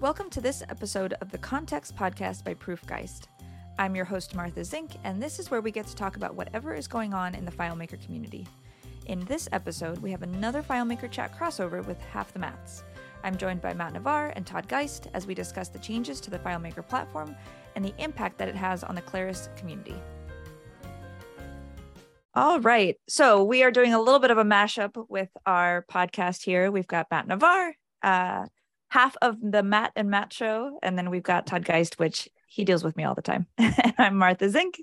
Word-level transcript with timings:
Welcome 0.00 0.30
to 0.30 0.40
this 0.40 0.62
episode 0.70 1.12
of 1.20 1.30
the 1.30 1.36
Context 1.36 1.94
Podcast 1.94 2.42
by 2.42 2.54
Proofgeist. 2.54 3.24
I'm 3.78 3.94
your 3.94 4.06
host, 4.06 4.34
Martha 4.34 4.64
Zink, 4.64 4.92
and 5.04 5.22
this 5.22 5.38
is 5.38 5.50
where 5.50 5.60
we 5.60 5.70
get 5.70 5.86
to 5.88 5.94
talk 5.94 6.16
about 6.16 6.34
whatever 6.34 6.74
is 6.74 6.88
going 6.88 7.12
on 7.12 7.34
in 7.34 7.44
the 7.44 7.52
FileMaker 7.52 8.02
community. 8.02 8.48
In 9.08 9.22
this 9.26 9.46
episode, 9.52 9.98
we 9.98 10.10
have 10.10 10.22
another 10.22 10.62
FileMaker 10.62 11.10
chat 11.10 11.38
crossover 11.38 11.84
with 11.84 12.00
Half 12.00 12.32
the 12.32 12.38
Mats. 12.38 12.82
I'm 13.22 13.36
joined 13.36 13.60
by 13.60 13.74
Matt 13.74 13.92
Navarre 13.92 14.32
and 14.36 14.46
Todd 14.46 14.66
Geist 14.68 15.08
as 15.12 15.26
we 15.26 15.34
discuss 15.34 15.68
the 15.68 15.78
changes 15.78 16.18
to 16.22 16.30
the 16.30 16.38
FileMaker 16.38 16.88
platform 16.88 17.36
and 17.76 17.84
the 17.84 17.92
impact 17.98 18.38
that 18.38 18.48
it 18.48 18.56
has 18.56 18.82
on 18.82 18.94
the 18.94 19.02
Claris 19.02 19.50
community. 19.54 19.96
All 22.32 22.58
right. 22.60 22.96
So 23.06 23.44
we 23.44 23.62
are 23.64 23.70
doing 23.70 23.92
a 23.92 24.00
little 24.00 24.18
bit 24.18 24.30
of 24.30 24.38
a 24.38 24.44
mashup 24.44 24.92
with 25.10 25.28
our 25.44 25.84
podcast 25.92 26.42
here. 26.42 26.70
We've 26.70 26.86
got 26.86 27.08
Matt 27.10 27.28
Navarre, 27.28 27.74
uh, 28.02 28.46
half 28.90 29.16
of 29.22 29.36
the 29.40 29.62
Matt 29.62 29.92
and 29.96 30.10
Matt 30.10 30.32
show, 30.32 30.78
and 30.82 30.98
then 30.98 31.10
we've 31.10 31.22
got 31.22 31.46
Todd 31.46 31.64
Geist, 31.64 31.98
which 31.98 32.28
he 32.46 32.64
deals 32.64 32.84
with 32.84 32.96
me 32.96 33.04
all 33.04 33.14
the 33.14 33.22
time. 33.22 33.46
And 33.58 33.94
I'm 33.98 34.16
Martha 34.16 34.48
Zink, 34.50 34.82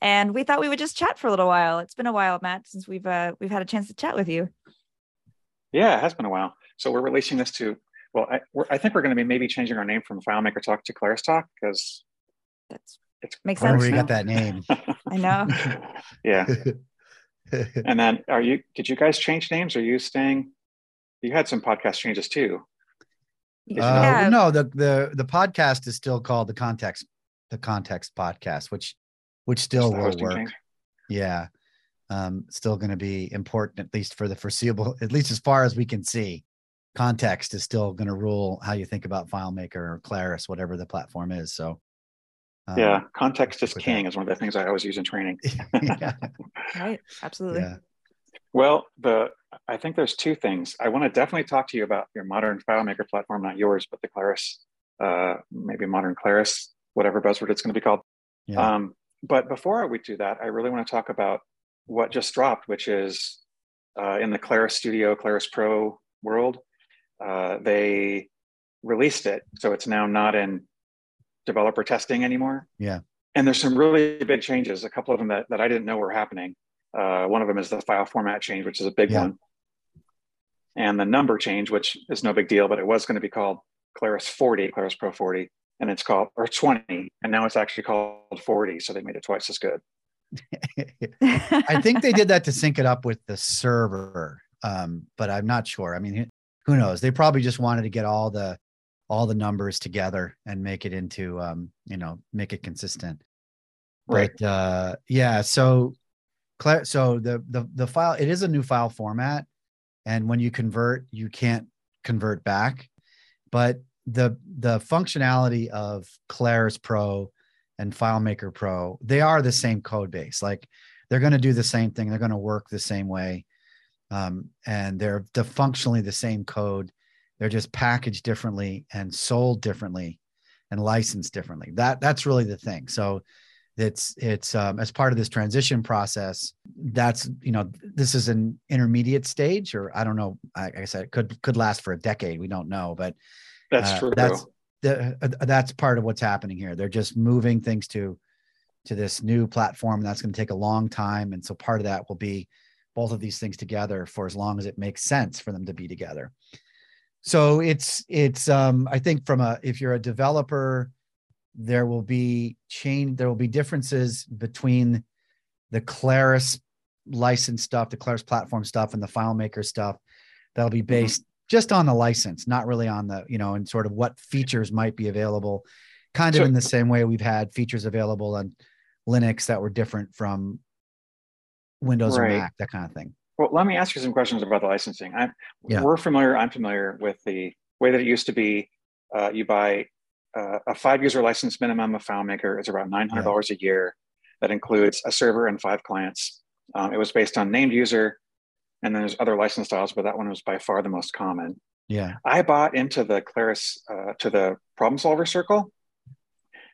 and 0.00 0.34
we 0.34 0.42
thought 0.44 0.60
we 0.60 0.68
would 0.68 0.78
just 0.78 0.96
chat 0.96 1.18
for 1.18 1.28
a 1.28 1.30
little 1.30 1.46
while. 1.46 1.78
It's 1.78 1.94
been 1.94 2.06
a 2.06 2.12
while, 2.12 2.38
Matt, 2.42 2.66
since 2.66 2.86
we've 2.86 3.06
uh, 3.06 3.32
we've 3.40 3.50
had 3.50 3.62
a 3.62 3.66
chance 3.66 3.88
to 3.88 3.94
chat 3.94 4.14
with 4.14 4.28
you. 4.28 4.48
Yeah, 5.72 5.96
it 5.96 6.00
has 6.00 6.14
been 6.14 6.26
a 6.26 6.30
while. 6.30 6.54
So 6.76 6.90
we're 6.90 7.00
releasing 7.00 7.38
this 7.38 7.50
to. 7.52 7.76
Well, 8.12 8.26
I, 8.30 8.40
I 8.70 8.78
think 8.78 8.94
we're 8.94 9.02
going 9.02 9.14
to 9.14 9.16
be 9.16 9.24
maybe 9.24 9.46
changing 9.46 9.76
our 9.76 9.84
name 9.84 10.00
from 10.06 10.22
FileMaker 10.22 10.62
Talk 10.62 10.84
to 10.84 10.92
Claris 10.92 11.22
Talk 11.22 11.48
because 11.60 12.04
That's 12.70 12.98
it's 13.22 13.36
makes 13.44 13.60
sense. 13.60 13.72
Where 13.72 13.80
sense. 13.80 13.90
we 13.90 13.96
now. 13.96 14.02
got 14.02 14.08
that 14.08 14.26
name? 14.26 14.62
I 15.10 15.16
know. 15.16 15.46
yeah. 16.24 16.46
And 17.84 18.00
then, 18.00 18.24
are 18.28 18.42
you? 18.42 18.62
Did 18.74 18.88
you 18.88 18.96
guys 18.96 19.18
change 19.18 19.50
names? 19.50 19.76
Are 19.76 19.82
you 19.82 19.98
staying? 19.98 20.50
You 21.22 21.32
had 21.32 21.46
some 21.46 21.60
podcast 21.60 21.98
changes 21.98 22.28
too. 22.28 22.62
Uh, 23.70 23.72
Yeah. 23.74 24.28
no, 24.28 24.50
the 24.50 24.64
the 24.64 25.10
the 25.14 25.24
podcast 25.24 25.86
is 25.86 25.96
still 25.96 26.20
called 26.20 26.48
the 26.48 26.54
context 26.54 27.06
the 27.50 27.58
context 27.58 28.14
podcast, 28.14 28.70
which 28.70 28.96
which 29.44 29.58
still 29.60 29.92
will 29.92 30.16
work. 30.18 30.36
change? 30.36 30.52
Yeah, 31.08 31.48
um, 32.10 32.44
still 32.50 32.76
going 32.76 32.90
to 32.90 32.96
be 32.96 33.32
important 33.32 33.80
at 33.80 33.92
least 33.94 34.14
for 34.14 34.28
the 34.28 34.34
foreseeable, 34.36 34.96
at 35.00 35.12
least 35.12 35.30
as 35.30 35.38
far 35.38 35.64
as 35.64 35.76
we 35.76 35.84
can 35.84 36.02
see. 36.04 36.44
Context 36.96 37.54
is 37.54 37.62
still 37.62 37.92
going 37.92 38.08
to 38.08 38.14
rule 38.14 38.58
how 38.64 38.72
you 38.72 38.86
think 38.86 39.04
about 39.04 39.28
FileMaker 39.28 39.76
or 39.76 40.00
Claris, 40.02 40.48
whatever 40.48 40.76
the 40.76 40.86
platform 40.86 41.30
is. 41.30 41.52
So, 41.52 41.78
um, 42.66 42.78
yeah, 42.78 43.02
context 43.14 43.62
is 43.62 43.74
king 43.74 44.06
is 44.06 44.16
one 44.16 44.22
of 44.22 44.28
the 44.28 44.34
things 44.34 44.56
I 44.56 44.66
always 44.66 44.82
use 44.84 44.96
in 44.96 45.04
training. 45.04 45.38
yeah, 45.82 46.14
Right. 46.74 47.00
Absolutely. 47.22 47.60
yeah. 47.60 47.76
Well, 48.52 48.86
the 48.98 49.28
I 49.68 49.76
think 49.76 49.96
there's 49.96 50.14
two 50.14 50.34
things. 50.34 50.76
I 50.80 50.88
want 50.88 51.04
to 51.04 51.08
definitely 51.10 51.44
talk 51.44 51.68
to 51.68 51.76
you 51.76 51.84
about 51.84 52.06
your 52.14 52.24
modern 52.24 52.60
FileMaker 52.68 53.08
platform, 53.08 53.42
not 53.42 53.56
yours, 53.58 53.86
but 53.90 54.00
the 54.00 54.08
Claris, 54.08 54.60
uh, 55.02 55.36
maybe 55.50 55.86
modern 55.86 56.14
Claris, 56.14 56.72
whatever 56.94 57.20
buzzword 57.20 57.50
it's 57.50 57.62
going 57.62 57.74
to 57.74 57.80
be 57.80 57.82
called. 57.82 58.00
yeah. 58.46 58.74
Um, 58.74 58.94
but 59.22 59.48
before 59.48 59.86
we 59.88 59.98
do 59.98 60.16
that, 60.18 60.38
I 60.42 60.46
really 60.46 60.70
want 60.70 60.86
to 60.86 60.90
talk 60.90 61.08
about 61.08 61.40
what 61.86 62.12
just 62.12 62.32
dropped, 62.34 62.68
which 62.68 62.86
is 62.86 63.38
uh, 64.00 64.18
in 64.20 64.30
the 64.30 64.38
Claris 64.38 64.76
Studio, 64.76 65.16
Claris 65.16 65.48
Pro 65.48 65.98
world. 66.22 66.58
Uh, 67.24 67.58
they 67.60 68.28
released 68.82 69.26
it, 69.26 69.42
so 69.58 69.72
it's 69.72 69.86
now 69.86 70.06
not 70.06 70.34
in 70.34 70.62
developer 71.44 71.82
testing 71.82 72.24
anymore. 72.24 72.66
Yeah. 72.78 73.00
And 73.34 73.46
there's 73.46 73.60
some 73.60 73.76
really 73.76 74.22
big 74.22 74.42
changes. 74.42 74.84
A 74.84 74.90
couple 74.90 75.12
of 75.12 75.18
them 75.18 75.28
that, 75.28 75.46
that 75.50 75.60
I 75.60 75.66
didn't 75.68 75.86
know 75.86 75.96
were 75.96 76.10
happening. 76.12 76.54
Uh, 76.96 77.26
one 77.26 77.42
of 77.42 77.48
them 77.48 77.58
is 77.58 77.68
the 77.68 77.80
file 77.80 78.04
format 78.06 78.42
change, 78.42 78.64
which 78.64 78.80
is 78.80 78.86
a 78.86 78.90
big 78.92 79.10
Yeah. 79.10 79.22
one, 79.22 79.38
and 80.76 81.00
the 81.00 81.04
number 81.04 81.38
change, 81.38 81.70
which 81.70 81.96
is 82.10 82.22
no 82.22 82.32
big 82.32 82.48
deal, 82.48 82.68
but 82.68 82.78
it 82.78 82.86
was 82.86 83.06
going 83.06 83.14
to 83.16 83.20
be 83.20 83.28
called 83.28 83.58
Claris 83.96 84.28
40, 84.28 84.68
Claris 84.68 84.94
Pro 84.94 85.10
40, 85.10 85.48
and 85.80 85.90
it's 85.90 86.02
called 86.02 86.28
or 86.36 86.46
20, 86.46 87.08
and 87.22 87.32
now 87.32 87.44
it's 87.46 87.56
actually 87.56 87.84
called 87.84 88.42
40. 88.44 88.80
So 88.80 88.92
they 88.92 89.00
made 89.00 89.16
it 89.16 89.24
twice 89.24 89.48
as 89.50 89.58
good. 89.58 89.80
I 91.22 91.80
think 91.80 92.02
they 92.02 92.12
did 92.12 92.28
that 92.28 92.44
to 92.44 92.52
sync 92.52 92.78
it 92.78 92.86
up 92.86 93.04
with 93.04 93.18
the 93.26 93.36
server, 93.36 94.40
um, 94.62 95.04
but 95.16 95.30
I'm 95.30 95.46
not 95.46 95.66
sure. 95.66 95.94
I 95.94 95.98
mean, 95.98 96.28
who 96.66 96.76
knows? 96.76 97.00
They 97.00 97.10
probably 97.10 97.40
just 97.40 97.58
wanted 97.58 97.82
to 97.82 97.90
get 97.90 98.04
all 98.04 98.30
the 98.30 98.58
all 99.08 99.26
the 99.26 99.34
numbers 99.34 99.78
together 99.78 100.36
and 100.46 100.62
make 100.62 100.84
it 100.84 100.92
into 100.92 101.40
um, 101.40 101.70
you 101.84 101.96
know 101.96 102.18
make 102.32 102.52
it 102.52 102.62
consistent. 102.62 103.22
Right. 104.08 104.30
But 104.38 104.46
uh, 104.46 104.96
yeah, 105.08 105.42
so 105.42 105.94
so 106.82 107.18
the 107.18 107.42
the 107.48 107.68
the 107.74 107.86
file 107.86 108.12
it 108.12 108.28
is 108.28 108.42
a 108.42 108.48
new 108.48 108.62
file 108.62 108.90
format, 108.90 109.46
and 110.06 110.28
when 110.28 110.40
you 110.40 110.50
convert, 110.50 111.04
you 111.10 111.28
can't 111.28 111.66
convert 112.04 112.44
back, 112.44 112.88
but 113.50 113.80
the 114.06 114.38
the 114.58 114.78
functionality 114.78 115.68
of 115.68 116.06
Claris 116.28 116.78
Pro 116.78 117.30
and 117.78 117.92
FileMaker 117.92 118.54
Pro, 118.54 118.98
they 119.02 119.20
are 119.20 119.42
the 119.42 119.52
same 119.52 119.82
code 119.82 120.10
base. 120.10 120.42
Like 120.42 120.66
they're 121.10 121.20
going 121.20 121.32
to 121.32 121.38
do 121.38 121.52
the 121.52 121.64
same 121.64 121.90
thing. 121.90 122.08
They're 122.08 122.18
going 122.20 122.30
to 122.30 122.36
work 122.36 122.68
the 122.68 122.78
same 122.78 123.08
way, 123.08 123.44
um, 124.12 124.50
and 124.64 124.98
they're 124.98 125.26
the 125.34 125.44
functionally 125.44 126.00
the 126.00 126.12
same 126.12 126.44
code. 126.44 126.92
They're 127.38 127.48
just 127.48 127.72
packaged 127.72 128.24
differently 128.24 128.86
and 128.92 129.12
sold 129.12 129.60
differently, 129.60 130.20
and 130.70 130.80
licensed 130.80 131.34
differently. 131.34 131.72
That 131.74 132.00
that's 132.00 132.26
really 132.26 132.44
the 132.44 132.56
thing. 132.56 132.86
So 132.86 133.22
it's 133.76 134.14
it's 134.18 134.54
um, 134.54 134.80
as 134.80 134.90
part 134.90 135.12
of 135.12 135.18
this 135.18 135.28
transition 135.28 135.82
process. 135.82 136.54
That's 136.76 137.28
you 137.42 137.52
know 137.52 137.70
this 137.82 138.14
is 138.14 138.28
an 138.28 138.58
intermediate 138.68 139.26
stage, 139.26 139.74
or 139.74 139.96
I 139.96 140.04
don't 140.04 140.16
know. 140.16 140.38
Like 140.56 140.78
I 140.78 140.84
said, 140.84 141.04
it 141.04 141.10
could 141.10 141.40
could 141.42 141.56
last 141.56 141.82
for 141.82 141.92
a 141.92 141.98
decade. 141.98 142.40
We 142.40 142.48
don't 142.48 142.68
know, 142.68 142.94
but 142.96 143.14
That's 143.70 143.92
uh, 143.92 143.98
true. 143.98 144.12
That's 144.16 144.46
the, 144.82 145.16
uh, 145.20 145.44
that's 145.44 145.72
part 145.72 145.98
of 145.98 146.04
what's 146.04 146.20
happening 146.20 146.56
here. 146.56 146.74
They're 146.74 146.88
just 146.88 147.16
moving 147.16 147.60
things 147.60 147.88
to 147.88 148.18
to 148.86 148.94
this 148.94 149.22
new 149.22 149.46
platform. 149.46 150.00
And 150.00 150.06
that's 150.06 150.22
going 150.22 150.32
to 150.32 150.40
take 150.40 150.50
a 150.50 150.54
long 150.54 150.88
time, 150.88 151.32
and 151.32 151.44
so 151.44 151.54
part 151.54 151.80
of 151.80 151.84
that 151.84 152.08
will 152.08 152.16
be 152.16 152.48
both 152.94 153.12
of 153.12 153.20
these 153.20 153.38
things 153.38 153.56
together 153.56 154.06
for 154.06 154.26
as 154.26 154.34
long 154.34 154.58
as 154.58 154.64
it 154.64 154.78
makes 154.78 155.02
sense 155.02 155.38
for 155.38 155.52
them 155.52 155.66
to 155.66 155.74
be 155.74 155.86
together. 155.86 156.32
So 157.20 157.60
it's 157.60 158.04
it's 158.08 158.48
um, 158.48 158.88
I 158.90 158.98
think 159.00 159.26
from 159.26 159.40
a 159.40 159.58
if 159.62 159.80
you're 159.80 159.94
a 159.94 159.98
developer, 159.98 160.90
there 161.56 161.86
will 161.86 162.02
be 162.02 162.56
change. 162.68 163.16
There 163.16 163.28
will 163.28 163.34
be 163.34 163.48
differences 163.48 164.24
between 164.24 165.04
the 165.70 165.80
Claris 165.80 166.60
license 167.06 167.62
stuff, 167.62 167.90
the 167.90 167.96
Claris 167.96 168.22
platform 168.22 168.64
stuff, 168.64 168.94
and 168.94 169.02
the 169.02 169.06
FileMaker 169.08 169.64
stuff. 169.64 169.96
That'll 170.54 170.70
be 170.70 170.82
based 170.82 171.24
just 171.48 171.72
on 171.72 171.86
the 171.86 171.94
license, 171.94 172.46
not 172.48 172.66
really 172.66 172.88
on 172.88 173.06
the, 173.06 173.24
you 173.28 173.38
know, 173.38 173.54
and 173.54 173.68
sort 173.68 173.86
of 173.86 173.92
what 173.92 174.18
features 174.18 174.72
might 174.72 174.96
be 174.96 175.08
available, 175.08 175.64
kind 176.14 176.34
of 176.34 176.40
So- 176.40 176.44
in 176.44 176.52
the 176.52 176.60
same 176.60 176.88
way 176.88 177.04
we've 177.04 177.20
had 177.20 177.54
features 177.54 177.84
available 177.84 178.34
on 178.34 178.54
Linux 179.08 179.46
that 179.46 179.60
were 179.60 179.70
different 179.70 180.14
from 180.14 180.58
Windows 181.80 182.18
Right. 182.18 182.32
or 182.32 182.38
Mac, 182.38 182.54
that 182.58 182.70
kind 182.70 182.84
of 182.84 182.92
thing. 182.92 183.14
Well, 183.38 183.50
let 183.52 183.66
me 183.66 183.76
ask 183.76 183.94
you 183.94 184.00
some 184.02 184.12
questions 184.12 184.42
about 184.42 184.62
the 184.62 184.66
licensing. 184.66 185.14
I, 185.14 185.30
Yeah. 185.68 185.82
We're 185.82 185.96
familiar, 185.98 186.36
I'm 186.36 186.50
familiar 186.50 186.96
with 187.00 187.22
the 187.24 187.52
way 187.80 187.90
that 187.92 188.00
it 188.00 188.06
used 188.06 188.26
to 188.26 188.32
be. 188.32 188.70
Uh, 189.14 189.30
you 189.32 189.44
buy 189.44 189.86
uh, 190.36 190.58
a 190.66 190.74
five 190.74 191.02
user 191.02 191.22
license 191.22 191.60
minimum 191.60 191.94
of 191.94 192.04
FileMaker 192.04 192.60
is 192.60 192.68
around 192.68 192.92
$900 192.92 193.50
a 193.50 193.60
year. 193.60 193.96
That 194.40 194.50
includes 194.50 195.02
a 195.06 195.10
server 195.12 195.46
and 195.46 195.60
five 195.60 195.82
clients. 195.82 196.42
Um, 196.74 196.92
it 196.92 196.98
was 196.98 197.10
based 197.12 197.38
on 197.38 197.50
named 197.50 197.72
user, 197.72 198.18
and 198.82 198.94
then 198.94 199.02
there's 199.02 199.16
other 199.18 199.36
license 199.36 199.68
styles, 199.68 199.92
but 199.92 200.02
that 200.02 200.18
one 200.18 200.28
was 200.28 200.42
by 200.42 200.58
far 200.58 200.82
the 200.82 200.88
most 200.90 201.12
common. 201.12 201.58
Yeah. 201.88 202.14
I 202.24 202.42
bought 202.42 202.76
into 202.76 203.04
the 203.04 203.22
Claris 203.22 203.78
uh, 203.90 204.12
to 204.18 204.28
the 204.28 204.56
problem 204.76 204.98
solver 204.98 205.24
circle, 205.24 205.72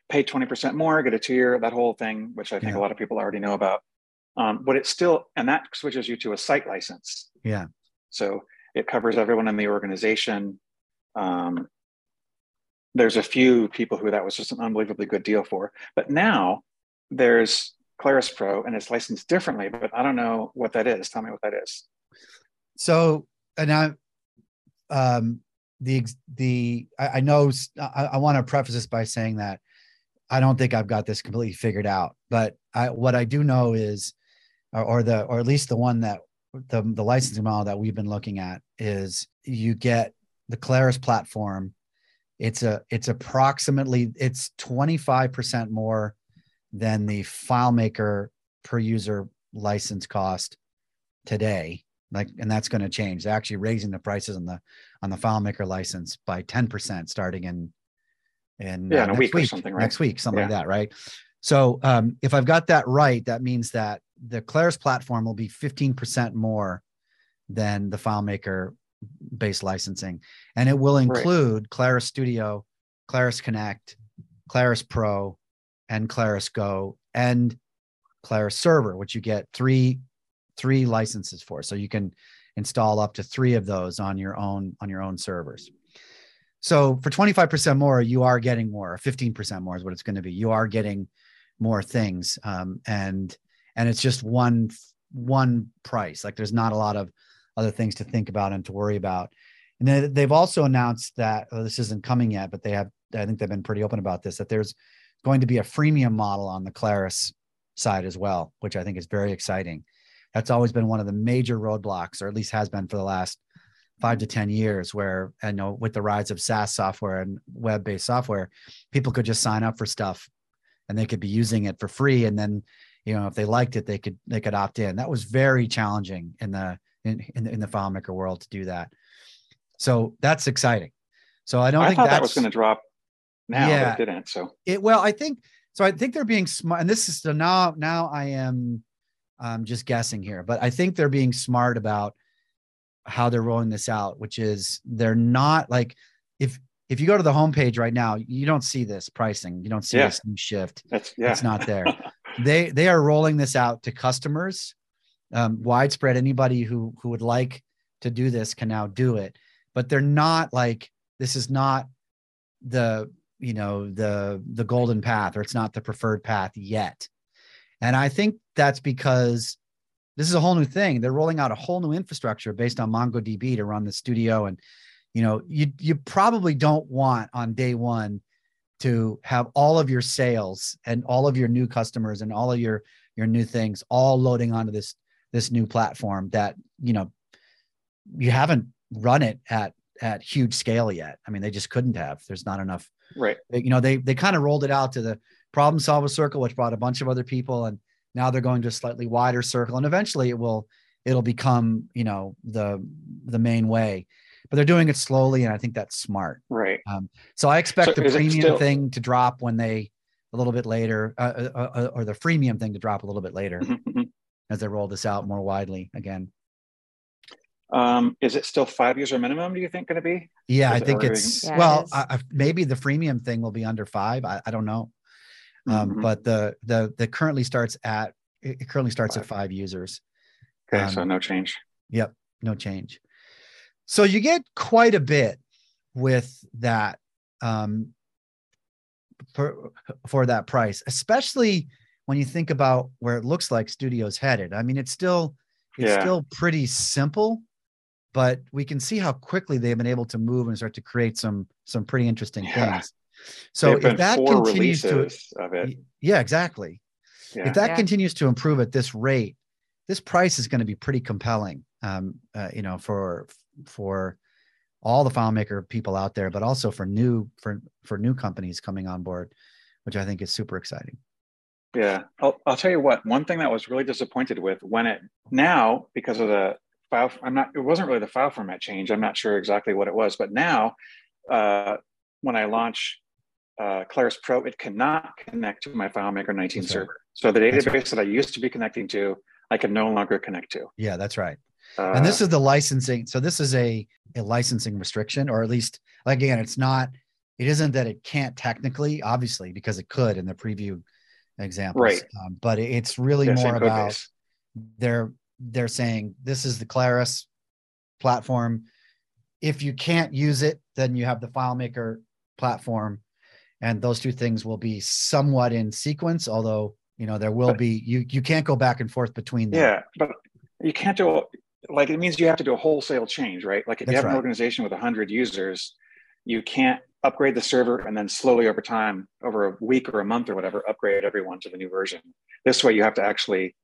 paid 0.09 0.27
20% 0.27 0.73
more, 0.73 1.01
get 1.03 1.13
a 1.13 1.19
two 1.19 1.35
year, 1.35 1.57
that 1.59 1.71
whole 1.71 1.93
thing, 1.93 2.31
which 2.33 2.51
I 2.51 2.59
think 2.59 2.73
Yeah. 2.73 2.79
a 2.79 2.81
lot 2.81 2.91
of 2.91 2.97
people 2.97 3.17
already 3.17 3.39
know 3.39 3.53
about. 3.53 3.81
Um, 4.35 4.63
but 4.65 4.75
it's 4.75 4.89
still, 4.89 5.25
and 5.35 5.47
that 5.47 5.63
switches 5.73 6.07
you 6.07 6.17
to 6.17 6.33
a 6.33 6.37
site 6.37 6.67
license. 6.67 7.29
Yeah. 7.43 7.67
So 8.09 8.43
it 8.75 8.87
covers 8.87 9.15
everyone 9.17 9.47
in 9.47 9.55
the 9.55 9.67
organization. 9.67 10.59
Um, 11.15 11.67
there's 12.95 13.17
a 13.17 13.23
few 13.23 13.67
people 13.69 13.97
who 13.97 14.11
that 14.11 14.23
was 14.23 14.35
just 14.35 14.51
an 14.51 14.59
unbelievably 14.59 15.05
good 15.05 15.23
deal 15.23 15.43
for. 15.43 15.71
But 15.95 16.09
now 16.09 16.61
there's 17.09 17.73
Claris 17.97 18.29
Pro 18.29 18.63
and 18.63 18.75
it's 18.75 18.91
licensed 18.91 19.27
differently, 19.27 19.69
but 19.69 19.89
I 19.93 20.03
don't 20.03 20.15
know 20.15 20.51
what 20.53 20.73
that 20.73 20.87
is. 20.87 21.09
Tell 21.09 21.21
me 21.21 21.31
what 21.31 21.41
that 21.41 21.53
is. 21.53 21.87
So, 22.77 23.27
and 23.57 23.71
I, 23.71 23.91
um, 24.89 25.39
the 25.79 26.05
the 26.35 26.87
I, 26.97 27.07
I 27.07 27.19
know 27.19 27.51
I 27.77 28.17
want 28.17 28.37
to 28.37 28.43
preface 28.43 28.73
this 28.73 28.87
by 28.87 29.03
saying 29.03 29.37
that 29.37 29.59
I 30.29 30.39
don't 30.39 30.57
think 30.57 30.73
I've 30.73 30.87
got 30.87 31.05
this 31.05 31.21
completely 31.21 31.53
figured 31.53 31.85
out, 31.85 32.15
but 32.29 32.55
I 32.73 32.89
what 32.89 33.15
I 33.15 33.25
do 33.25 33.43
know 33.43 33.73
is, 33.73 34.13
or, 34.71 34.83
or 34.83 35.03
the 35.03 35.23
or 35.23 35.39
at 35.39 35.45
least 35.45 35.69
the 35.69 35.77
one 35.77 36.01
that 36.01 36.21
the 36.53 36.81
the 36.83 37.03
licensing 37.03 37.43
model 37.43 37.65
that 37.65 37.79
we've 37.79 37.95
been 37.95 38.09
looking 38.09 38.39
at 38.39 38.61
is 38.77 39.27
you 39.43 39.75
get 39.75 40.13
the 40.49 40.57
Claris 40.57 40.97
platform. 40.97 41.73
It's 42.39 42.63
a 42.63 42.81
it's 42.89 43.07
approximately 43.07 44.11
it's 44.15 44.51
twenty 44.57 44.97
five 44.97 45.31
percent 45.31 45.71
more 45.71 46.15
than 46.71 47.05
the 47.05 47.23
FileMaker 47.23 48.27
per 48.63 48.79
user 48.79 49.27
license 49.53 50.07
cost 50.07 50.57
today 51.25 51.83
like 52.11 52.27
and 52.39 52.49
that's 52.49 52.67
going 52.67 52.81
to 52.81 52.89
change 52.89 53.23
they're 53.23 53.33
actually 53.33 53.57
raising 53.57 53.91
the 53.91 53.99
prices 53.99 54.35
on 54.35 54.45
the 54.45 54.59
on 55.03 55.09
the 55.09 55.15
FileMaker 55.15 55.65
license 55.67 56.17
by 56.25 56.41
10% 56.43 57.07
starting 57.07 57.43
in 57.43 57.71
in 58.59 58.89
Yeah, 58.91 59.01
uh, 59.01 59.03
in 59.05 59.09
a 59.09 59.13
next 59.13 59.33
week 59.33 59.43
or 59.43 59.47
something, 59.47 59.73
right? 59.73 59.81
Next 59.81 59.99
week, 59.99 60.19
something 60.19 60.41
like 60.41 60.49
that, 60.49 60.67
right? 60.67 60.91
So 61.41 61.79
um, 61.83 62.17
if 62.21 62.33
I've 62.33 62.45
got 62.45 62.67
that 62.67 62.87
right, 62.87 63.23
that 63.25 63.41
means 63.41 63.71
that 63.71 64.01
the 64.25 64.41
Claris 64.41 64.77
platform 64.77 65.25
will 65.25 65.33
be 65.33 65.49
15% 65.49 66.33
more 66.33 66.81
than 67.49 67.89
the 67.89 67.97
FileMaker 67.97 68.75
based 69.37 69.63
licensing, 69.63 70.21
and 70.55 70.69
it 70.69 70.77
will 70.77 70.97
include 70.97 71.69
Claris 71.69 72.05
Studio, 72.05 72.65
Claris 73.07 73.41
Connect, 73.41 73.95
Claris 74.49 74.83
Pro, 74.83 75.37
and 75.89 76.09
Claris 76.09 76.49
Go, 76.49 76.97
and 77.13 77.57
Claris 78.23 78.57
Server, 78.57 78.95
which 78.97 79.15
you 79.15 79.21
get 79.21 79.47
three 79.53 79.99
three 80.57 80.85
licenses 80.85 81.41
for. 81.41 81.63
So 81.63 81.75
you 81.75 81.89
can 81.89 82.13
install 82.55 82.99
up 82.99 83.15
to 83.15 83.23
three 83.23 83.55
of 83.55 83.65
those 83.65 83.99
on 83.99 84.17
your 84.17 84.37
own 84.37 84.75
on 84.81 84.89
your 84.89 85.01
own 85.01 85.17
servers. 85.17 85.69
So 86.59 86.97
for 87.03 87.09
25% 87.09 87.77
more, 87.77 88.01
you 88.01 88.23
are 88.23 88.39
getting 88.39 88.71
more. 88.71 88.97
15% 88.97 89.61
more 89.61 89.75
is 89.75 89.83
what 89.83 89.91
it's 89.91 90.03
going 90.03 90.15
to 90.15 90.21
be. 90.21 90.31
You 90.31 90.51
are 90.51 90.65
getting 90.65 91.09
more 91.59 91.83
things, 91.83 92.39
um, 92.43 92.79
and 92.87 93.35
and 93.75 93.89
it's 93.89 94.01
just 94.01 94.23
one 94.23 94.69
one 95.11 95.67
price. 95.83 96.23
Like 96.23 96.35
there's 96.35 96.53
not 96.53 96.71
a 96.71 96.77
lot 96.77 96.95
of 96.95 97.11
other 97.57 97.71
things 97.71 97.95
to 97.95 98.03
think 98.03 98.29
about 98.29 98.53
and 98.53 98.65
to 98.65 98.71
worry 98.71 98.95
about. 98.95 99.29
And 99.79 99.87
then 99.87 100.13
they've 100.13 100.31
also 100.31 100.63
announced 100.63 101.15
that 101.17 101.47
oh, 101.51 101.63
this 101.63 101.79
isn't 101.79 102.03
coming 102.03 102.31
yet, 102.31 102.51
but 102.51 102.63
they 102.63 102.71
have. 102.71 102.89
I 103.15 103.25
think 103.25 103.37
they've 103.37 103.49
been 103.49 103.63
pretty 103.63 103.83
open 103.83 103.99
about 103.99 104.23
this. 104.23 104.37
That 104.37 104.49
there's 104.49 104.73
going 105.23 105.41
to 105.41 105.47
be 105.47 105.59
a 105.59 105.63
freemium 105.63 106.13
model 106.13 106.47
on 106.47 106.63
the 106.63 106.71
Claris 106.71 107.33
side 107.75 108.05
as 108.05 108.17
well, 108.17 108.53
which 108.59 108.75
I 108.75 108.83
think 108.83 108.97
is 108.97 109.07
very 109.07 109.31
exciting. 109.31 109.83
That's 110.33 110.49
always 110.49 110.71
been 110.71 110.87
one 110.87 110.99
of 110.99 111.05
the 111.05 111.13
major 111.13 111.59
roadblocks, 111.59 112.21
or 112.21 112.27
at 112.27 112.33
least 112.33 112.51
has 112.51 112.69
been 112.69 112.87
for 112.87 112.97
the 112.97 113.03
last 113.03 113.39
five 114.01 114.17
to 114.19 114.25
10 114.25 114.49
years, 114.49 114.93
where 114.93 115.31
I 115.41 115.51
know 115.51 115.77
with 115.79 115.93
the 115.93 116.01
rise 116.01 116.31
of 116.31 116.41
SaaS 116.41 116.73
software 116.73 117.21
and 117.21 117.39
web 117.53 117.83
based 117.83 118.05
software, 118.05 118.49
people 118.91 119.11
could 119.11 119.25
just 119.25 119.41
sign 119.41 119.63
up 119.63 119.77
for 119.77 119.85
stuff 119.85 120.27
and 120.89 120.97
they 120.97 121.05
could 121.05 121.19
be 121.19 121.27
using 121.27 121.65
it 121.65 121.79
for 121.79 121.87
free. 121.87 122.25
And 122.25 122.37
then, 122.37 122.63
you 123.05 123.13
know, 123.13 123.27
if 123.27 123.35
they 123.35 123.45
liked 123.45 123.75
it, 123.75 123.85
they 123.85 123.97
could, 123.97 124.17
they 124.27 124.41
could 124.41 124.55
opt 124.55 124.79
in. 124.79 124.95
That 124.95 125.09
was 125.09 125.23
very 125.23 125.67
challenging 125.67 126.33
in 126.39 126.51
the, 126.51 126.77
in, 127.05 127.25
in 127.35 127.43
the, 127.43 127.51
in 127.51 127.59
the 127.59 127.67
FileMaker 127.67 128.13
world 128.13 128.41
to 128.41 128.49
do 128.49 128.65
that. 128.65 128.91
So 129.77 130.15
that's 130.21 130.47
exciting. 130.47 130.91
So 131.45 131.59
I 131.59 131.71
don't 131.71 131.83
I 131.83 131.87
think 131.87 131.97
thought 131.97 132.05
that's 132.05 132.15
that 132.15 132.21
was 132.21 132.33
going 132.33 132.45
to 132.45 132.49
drop 132.49 132.81
now, 133.49 133.67
Yeah. 133.67 133.93
it 133.93 133.97
didn't. 133.97 134.29
So 134.29 134.53
it 134.65 134.81
well 134.81 135.01
i 135.01 135.11
think 135.11 135.39
so 135.73 135.83
i 135.83 135.91
think 135.91 136.13
they're 136.13 136.23
being 136.23 136.47
smart 136.47 136.79
and 136.79 136.89
this 136.89 137.09
is 137.09 137.21
so 137.21 137.33
now 137.33 137.73
now 137.77 138.09
i 138.13 138.25
am 138.25 138.81
um, 139.39 139.65
just 139.65 139.85
guessing 139.85 140.23
here 140.23 140.43
but 140.43 140.63
i 140.63 140.69
think 140.69 140.95
they're 140.95 141.09
being 141.09 141.33
smart 141.33 141.75
about 141.77 142.15
how 143.05 143.29
they're 143.29 143.41
rolling 143.41 143.67
this 143.69 143.89
out 143.89 144.17
which 144.19 144.39
is 144.39 144.79
they're 144.85 145.15
not 145.15 145.69
like 145.69 145.93
if 146.39 146.57
if 146.87 147.01
you 147.01 147.07
go 147.07 147.17
to 147.17 147.23
the 147.23 147.33
homepage 147.33 147.77
right 147.77 147.93
now 147.93 148.15
you 148.15 148.45
don't 148.45 148.63
see 148.63 148.85
this 148.85 149.09
pricing 149.09 149.61
you 149.61 149.69
don't 149.69 149.83
see 149.83 149.97
Yeah. 149.97 150.05
this 150.05 150.21
new 150.23 150.37
shift 150.37 150.83
that's 150.89 151.13
yeah, 151.17 151.31
it's 151.31 151.43
not 151.43 151.65
there 151.65 151.85
they 152.45 152.69
they 152.69 152.87
are 152.87 153.01
rolling 153.01 153.35
this 153.35 153.57
out 153.57 153.83
to 153.83 153.91
customers 153.91 154.73
um, 155.33 155.61
widespread. 155.61 156.17
Anybody 156.17 156.61
who 156.61 156.93
who 157.01 157.09
would 157.09 157.21
like 157.21 157.63
to 158.01 158.09
do 158.09 158.29
this 158.29 158.53
can 158.53 158.67
now 158.67 158.87
do 158.87 159.17
it. 159.17 159.37
But 159.73 159.89
they're 159.89 160.01
not 160.01 160.53
like 160.53 160.89
this 161.19 161.35
is 161.35 161.49
not 161.49 161.87
the 162.65 163.11
you 163.39 163.53
know 163.53 163.89
the 163.89 164.41
the 164.53 164.63
golden 164.63 165.01
path 165.01 165.35
or 165.35 165.41
it's 165.41 165.55
not 165.55 165.73
the 165.73 165.81
preferred 165.81 166.23
path 166.23 166.51
yet. 166.55 167.07
And 167.81 167.95
i 167.97 168.07
think 168.07 168.35
that's 168.55 168.79
because 168.79 169.57
this 170.15 170.29
is 170.29 170.35
a 170.35 170.39
whole 170.39 170.55
new 170.55 170.65
thing. 170.65 171.01
They're 171.01 171.11
rolling 171.11 171.39
out 171.39 171.51
a 171.51 171.55
whole 171.55 171.81
new 171.81 171.91
infrastructure 171.91 172.53
based 172.53 172.79
on 172.79 172.91
mongodb 172.91 173.55
to 173.55 173.65
run 173.65 173.83
the 173.83 173.91
studio. 173.91 174.45
And 174.45 174.59
you 175.13 175.21
know 175.21 175.41
you 175.47 175.71
you 175.79 175.95
probably 175.95 176.55
don't 176.55 176.89
want 176.89 177.29
on 177.33 177.53
day 177.53 177.75
one 177.75 178.21
to 178.79 179.19
have 179.23 179.47
all 179.53 179.79
of 179.79 179.89
your 179.89 180.01
sales 180.01 180.77
and 180.85 181.03
all 181.05 181.27
of 181.27 181.37
your 181.37 181.47
new 181.47 181.67
customers 181.67 182.21
and 182.21 182.33
all 182.33 182.51
of 182.51 182.59
your 182.59 182.83
your 183.15 183.27
new 183.27 183.45
things 183.45 183.83
all 183.89 184.19
loading 184.19 184.51
onto 184.51 184.71
this 184.71 184.95
this 185.33 185.51
new 185.51 185.67
platform 185.67 186.29
that 186.29 186.55
you 186.81 186.93
know 186.93 187.11
you 188.17 188.31
haven't 188.31 188.67
run 188.93 189.21
it 189.21 189.39
at 189.49 189.73
at 190.01 190.21
huge 190.21 190.53
scale 190.53 190.91
yet 190.91 191.17
i 191.27 191.31
mean 191.31 191.41
they 191.41 191.51
just 191.51 191.69
couldn't 191.69 191.95
have 191.97 192.21
there's 192.27 192.45
not 192.45 192.59
enough 192.59 192.89
right. 193.17 193.37
you 193.51 193.69
know 193.69 193.79
they 193.79 193.97
they 193.97 194.15
kind 194.15 194.35
of 194.35 194.41
rolled 194.41 194.63
it 194.63 194.71
out 194.71 194.91
to 194.93 195.01
the 195.01 195.19
problem 195.51 195.79
solver 195.79 196.07
circle 196.07 196.39
which 196.41 196.55
brought 196.55 196.73
a 196.73 196.77
bunch 196.77 197.01
of 197.01 197.09
other 197.09 197.23
people 197.23 197.65
and 197.65 197.79
now 198.15 198.29
they're 198.29 198.41
going 198.41 198.61
to 198.61 198.67
a 198.67 198.71
slightly 198.71 199.07
wider 199.07 199.41
circle 199.41 199.77
and 199.77 199.85
eventually 199.85 200.29
it 200.29 200.37
will 200.37 200.67
it'll 201.05 201.21
become 201.21 201.83
you 201.93 202.03
know 202.03 202.35
the 202.43 202.83
the 203.25 203.39
main 203.39 203.67
way 203.67 204.05
but 204.49 204.55
they're 204.57 204.65
doing 204.65 204.89
it 204.89 204.97
slowly 204.97 205.43
and 205.45 205.53
i 205.53 205.57
think 205.57 205.73
that's 205.73 205.95
smart 205.97 206.41
Right. 206.49 206.79
so 207.35 207.49
i 207.49 207.57
expect 207.57 207.95
So 207.95 208.01
the 208.01 208.09
premium 208.09 208.31
still- 208.41 208.57
thing 208.57 208.91
to 208.91 208.99
drop 208.99 209.41
when 209.41 209.57
they 209.57 209.91
a 210.33 210.37
little 210.37 210.53
bit 210.53 210.65
later 210.65 211.13
uh, 211.19 211.49
uh, 211.53 211.69
uh, 211.75 211.89
or 211.93 212.03
the 212.05 212.13
freemium 212.13 212.59
thing 212.59 212.73
to 212.73 212.79
drop 212.79 213.03
a 213.03 213.05
little 213.07 213.21
bit 213.21 213.33
later 213.35 213.59
Mhm, 213.59 213.83
mhm. 213.83 214.09
As 214.49 214.59
they 214.59 214.67
roll 214.67 214.87
this 214.87 215.05
out 215.05 215.27
more 215.27 215.41
widely 215.41 215.89
again 215.95 216.31
Um, 217.71 218.15
is 218.21 218.35
it 218.35 218.45
still 218.45 218.65
five 218.67 218.97
user 218.99 219.17
minimum? 219.17 219.53
Do 219.53 219.59
you 219.59 219.69
think 219.69 219.87
going 219.87 219.95
to 219.95 220.01
be? 220.01 220.29
yeah 220.47 220.71
i 220.71 220.75
Is 220.75 220.81
it 220.81 220.85
think 220.85 221.03
it's 221.03 221.43
Yeah, 221.43 221.57
well 221.57 221.83
is. 221.83 221.91
I, 221.93 222.05
I, 222.09 222.19
maybe 222.31 222.63
the 222.65 222.75
freemium 222.75 223.21
thing 223.23 223.41
will 223.41 223.51
be 223.51 223.65
under 223.65 223.85
five 223.85 224.25
i, 224.25 224.41
I 224.45 224.51
don't 224.51 224.65
know 224.65 224.91
um, 225.67 225.91
Mhm. 225.95 226.01
but 226.01 226.23
the 226.23 226.55
the 226.63 226.93
the 226.97 227.07
currently 227.07 227.43
starts 227.45 227.77
at 227.83 228.13
it 228.41 228.57
it 228.61 228.69
currently 228.69 228.91
starts 228.91 229.15
at 229.17 229.25
Five. 229.25 229.37
five 229.39 229.51
users 229.51 230.01
Okay, 230.71 230.83
um, 230.83 230.89
so 230.93 231.03
no 231.03 231.19
change. 231.19 231.55
Yep, 231.89 232.13
no 232.41 232.55
change. 232.55 232.99
So 233.85 234.03
you 234.03 234.19
get 234.21 234.41
quite 234.55 234.95
a 234.95 234.99
bit 234.99 235.37
with 235.93 236.29
that 236.59 236.97
um, 237.41 237.93
for 239.33 239.71
for 240.07 240.25
that 240.25 240.47
price, 240.47 240.81
especially 240.87 241.67
when 242.05 242.17
you 242.17 242.25
think 242.25 242.49
about 242.49 242.89
where 242.99 243.17
it 243.17 243.25
looks 243.25 243.51
like 243.51 243.69
Studio's 243.69 244.17
headed. 244.17 244.53
I 244.53 244.63
mean, 244.63 244.77
it's 244.77 244.91
still 244.91 245.35
it's 245.77 245.91
Yeah. 245.91 245.99
still 246.01 246.25
pretty 246.31 246.65
simple, 246.65 247.41
but 248.13 248.41
we 248.51 248.63
can 248.65 248.79
see 248.79 248.99
how 248.99 249.13
quickly 249.13 249.57
they've 249.57 249.77
been 249.77 249.87
able 249.87 250.05
to 250.05 250.17
move 250.17 250.47
and 250.47 250.57
start 250.57 250.73
to 250.75 250.81
create 250.81 251.17
some 251.17 251.47
some 251.65 251.85
pretty 251.85 252.07
interesting 252.07 252.45
Yeah. 252.45 252.71
things. 252.71 252.93
So 253.53 253.67
There've 253.67 253.85
if 253.93 253.97
that 253.97 254.19
continues 254.27 254.81
to 254.81 255.09
of 255.37 255.53
it. 255.53 255.77
yeah, 256.01 256.19
exactly 256.19 256.81
Yeah. 257.35 257.47
if 257.47 257.53
that 257.55 257.69
Yeah. 257.69 257.75
continues 257.75 258.13
to 258.15 258.27
improve 258.27 258.59
at 258.59 258.71
this 258.71 258.93
rate, 258.93 259.37
this 259.87 259.99
price 259.99 260.39
is 260.39 260.47
going 260.47 260.59
to 260.59 260.65
be 260.65 260.75
pretty 260.75 260.99
compelling. 260.99 261.63
Um, 261.81 262.15
uh, 262.33 262.49
you 262.53 262.61
know, 262.61 262.77
for 262.77 263.27
for 263.65 264.17
all 264.81 265.03
the 265.03 265.09
FileMaker 265.09 265.67
people 265.67 265.95
out 265.95 266.15
there, 266.15 266.29
but 266.29 266.43
also 266.43 266.69
for 266.71 266.85
new 266.85 267.29
for 267.41 267.61
for 267.83 267.97
new 267.97 268.13
companies 268.13 268.59
coming 268.59 268.87
on 268.87 269.03
board, 269.03 269.33
which 269.83 269.95
I 269.95 270.05
think 270.05 270.21
is 270.21 270.31
super 270.33 270.57
exciting. 270.57 270.97
Yeah, 271.75 272.03
I'll, 272.21 272.39
I'll 272.45 272.57
tell 272.57 272.71
you 272.71 272.79
what. 272.79 273.05
One 273.05 273.25
thing 273.25 273.39
that 273.39 273.51
was 273.51 273.67
really 273.67 273.83
disappointed 273.83 274.37
with 274.37 274.59
when 274.61 274.85
it 274.85 275.01
now 275.31 275.87
because 275.95 276.19
of 276.19 276.27
the 276.27 276.55
file, 276.91 277.11
I'm 277.23 277.33
not. 277.33 277.49
It 277.55 277.59
wasn't 277.59 277.87
really 277.87 277.99
the 277.99 278.07
file 278.07 278.29
format 278.29 278.61
change. 278.61 278.91
I'm 278.91 279.01
not 279.01 279.17
sure 279.17 279.37
exactly 279.37 279.73
what 279.73 279.87
it 279.87 279.95
was, 279.95 280.15
but 280.15 280.31
now 280.31 280.75
uh, 281.31 281.77
when 282.21 282.35
I 282.35 282.45
launch 282.45 282.99
uh, 283.59 283.83
Claris 283.89 284.17
Pro, 284.21 284.43
it 284.43 284.57
cannot 284.57 285.17
connect 285.17 285.63
to 285.63 285.69
my 285.69 285.89
FileMaker 285.89 286.35
19 286.35 286.37
That's 286.37 286.55
right. 286.55 286.67
server. 286.69 286.97
So 287.13 287.31
the 287.31 287.39
database 287.39 287.89
that 287.89 287.99
I 287.99 288.03
used 288.03 288.33
to 288.35 288.39
be 288.39 288.49
connecting 288.49 288.87
to, 288.89 289.17
I 289.51 289.57
can 289.57 289.73
no 289.73 289.89
longer 289.89 290.19
connect 290.19 290.51
to. 290.53 290.67
Yeah, 290.77 290.97
that's 290.97 291.17
right. 291.17 291.37
Uh, 291.77 291.93
and 291.93 292.05
this 292.05 292.21
is 292.21 292.29
the 292.29 292.39
licensing. 292.39 293.07
So 293.07 293.19
this 293.19 293.39
is 293.39 293.55
a 293.55 293.87
a 294.15 294.21
licensing 294.21 294.77
restriction, 294.77 295.27
or 295.27 295.41
at 295.41 295.49
least 295.49 295.79
like 296.05 296.17
again, 296.19 296.39
it's 296.39 296.57
not. 296.57 296.89
It 297.39 297.47
isn't 297.47 297.71
that 297.71 297.87
it 297.87 298.03
can't 298.03 298.37
technically, 298.37 299.01
obviously, 299.01 299.51
because 299.51 299.79
it 299.79 299.89
could 299.89 300.17
in 300.17 300.25
the 300.27 300.35
preview 300.35 300.83
examples. 301.39 301.81
Right. 301.81 302.03
Um, 302.25 302.37
but 302.41 302.59
it's 302.59 302.99
really 302.99 303.27
yeah, 303.27 303.35
more 303.35 303.55
about 303.55 303.99
they're 304.77 305.13
they're 305.39 305.67
saying 305.67 306.15
this 306.23 306.45
is 306.45 306.59
the 306.59 306.65
Claris 306.65 307.27
platform. 307.99 308.65
If 309.41 309.61
you 309.61 309.73
can't 309.73 310.13
use 310.13 310.41
it, 310.41 310.61
then 310.75 310.95
you 310.95 311.05
have 311.05 311.19
the 311.19 311.27
FileMaker 311.27 311.97
platform, 312.37 313.01
and 313.61 313.81
those 313.81 313.99
two 313.99 314.11
things 314.11 314.45
will 314.45 314.57
be 314.57 314.79
somewhat 314.79 315.53
in 315.53 315.71
sequence. 315.71 316.27
Although 316.27 316.75
you 316.97 317.05
know 317.07 317.17
there 317.17 317.31
will 317.31 317.49
But- 317.49 317.57
be 317.57 317.81
you 317.85 318.05
you 318.09 318.21
can't 318.21 318.45
go 318.45 318.55
back 318.55 318.79
and 318.79 318.91
forth 318.91 319.13
between 319.13 319.51
them. 319.51 319.61
Yeah, 319.61 319.81
but 319.97 320.11
you 320.61 320.73
can't 320.73 320.97
do 320.97 321.23
like 321.69 321.89
it 321.89 321.97
means 321.97 322.19
you 322.19 322.27
have 322.27 322.37
to 322.37 322.43
do 322.43 322.53
a 322.53 322.57
wholesale 322.57 323.05
change, 323.05 323.43
right? 323.43 323.67
Like 323.67 323.81
if 323.81 323.87
That's 323.87 323.93
you 323.93 323.97
have 323.97 324.05
right. 324.05 324.11
an 324.11 324.17
organization 324.17 324.63
with 324.63 324.73
100 324.73 325.09
users, 325.09 325.75
you 326.25 326.41
can't 326.41 326.81
upgrade 327.03 327.35
the 327.35 327.41
server 327.41 327.79
and 327.79 327.95
then 327.95 328.07
slowly 328.07 328.47
over 328.47 328.61
time, 328.61 329.07
over 329.23 329.47
a 329.47 329.57
week 329.59 329.93
or 329.93 329.99
a 329.99 330.05
month 330.05 330.29
or 330.29 330.35
whatever, 330.35 330.67
upgrade 330.67 331.03
everyone 331.03 331.39
to 331.41 331.49
the 331.49 331.57
new 331.57 331.69
version. 331.69 332.01
This 332.45 332.63
way, 332.63 332.73
you 332.73 332.83
have 332.83 332.93
to 332.95 333.03
actually, 333.03 333.55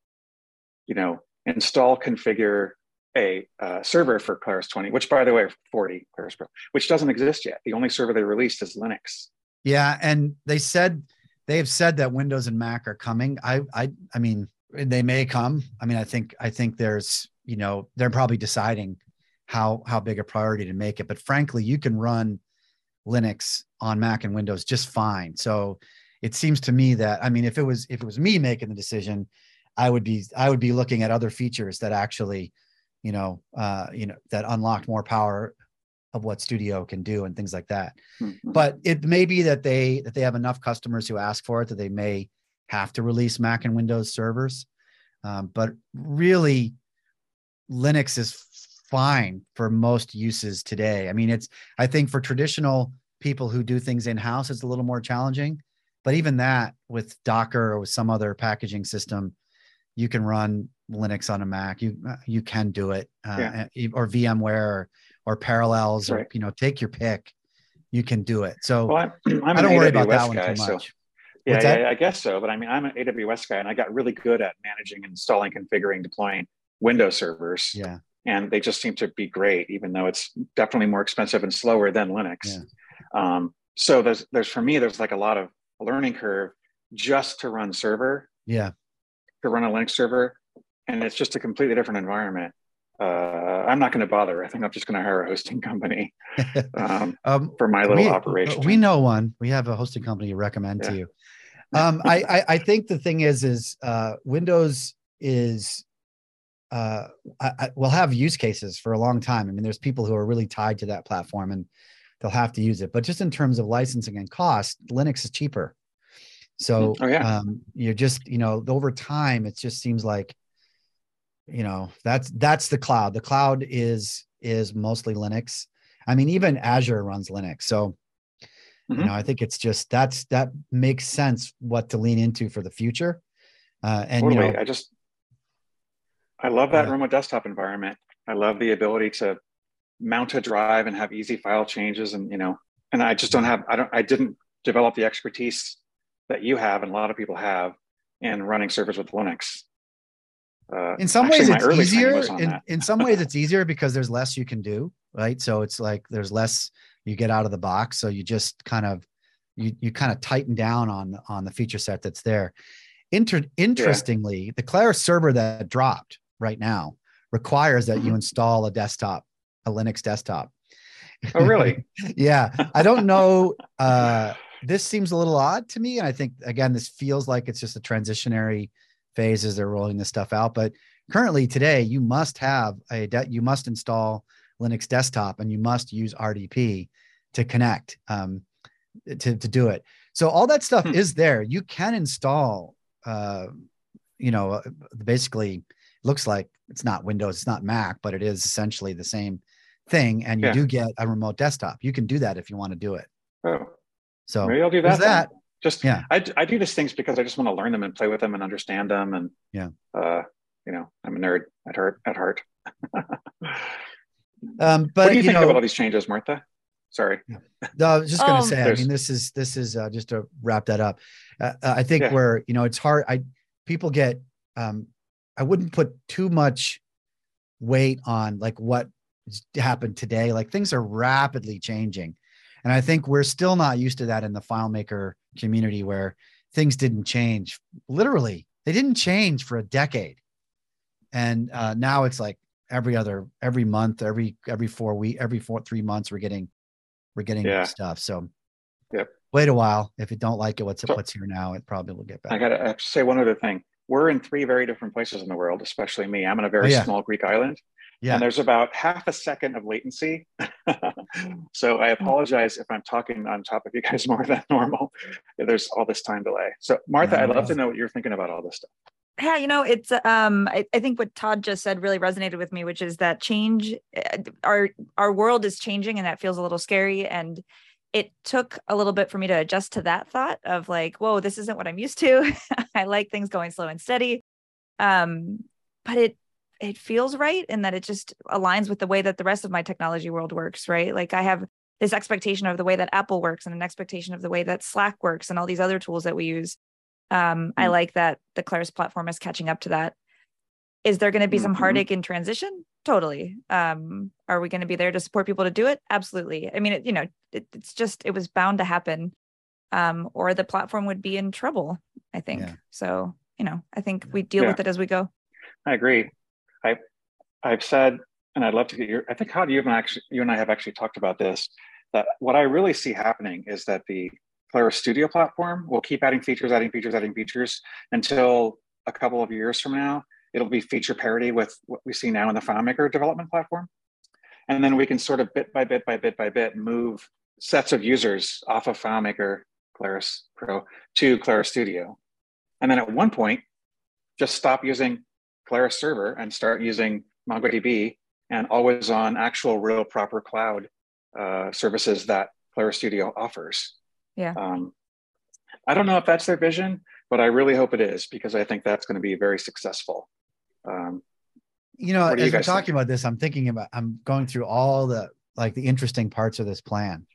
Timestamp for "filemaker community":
234.41-235.81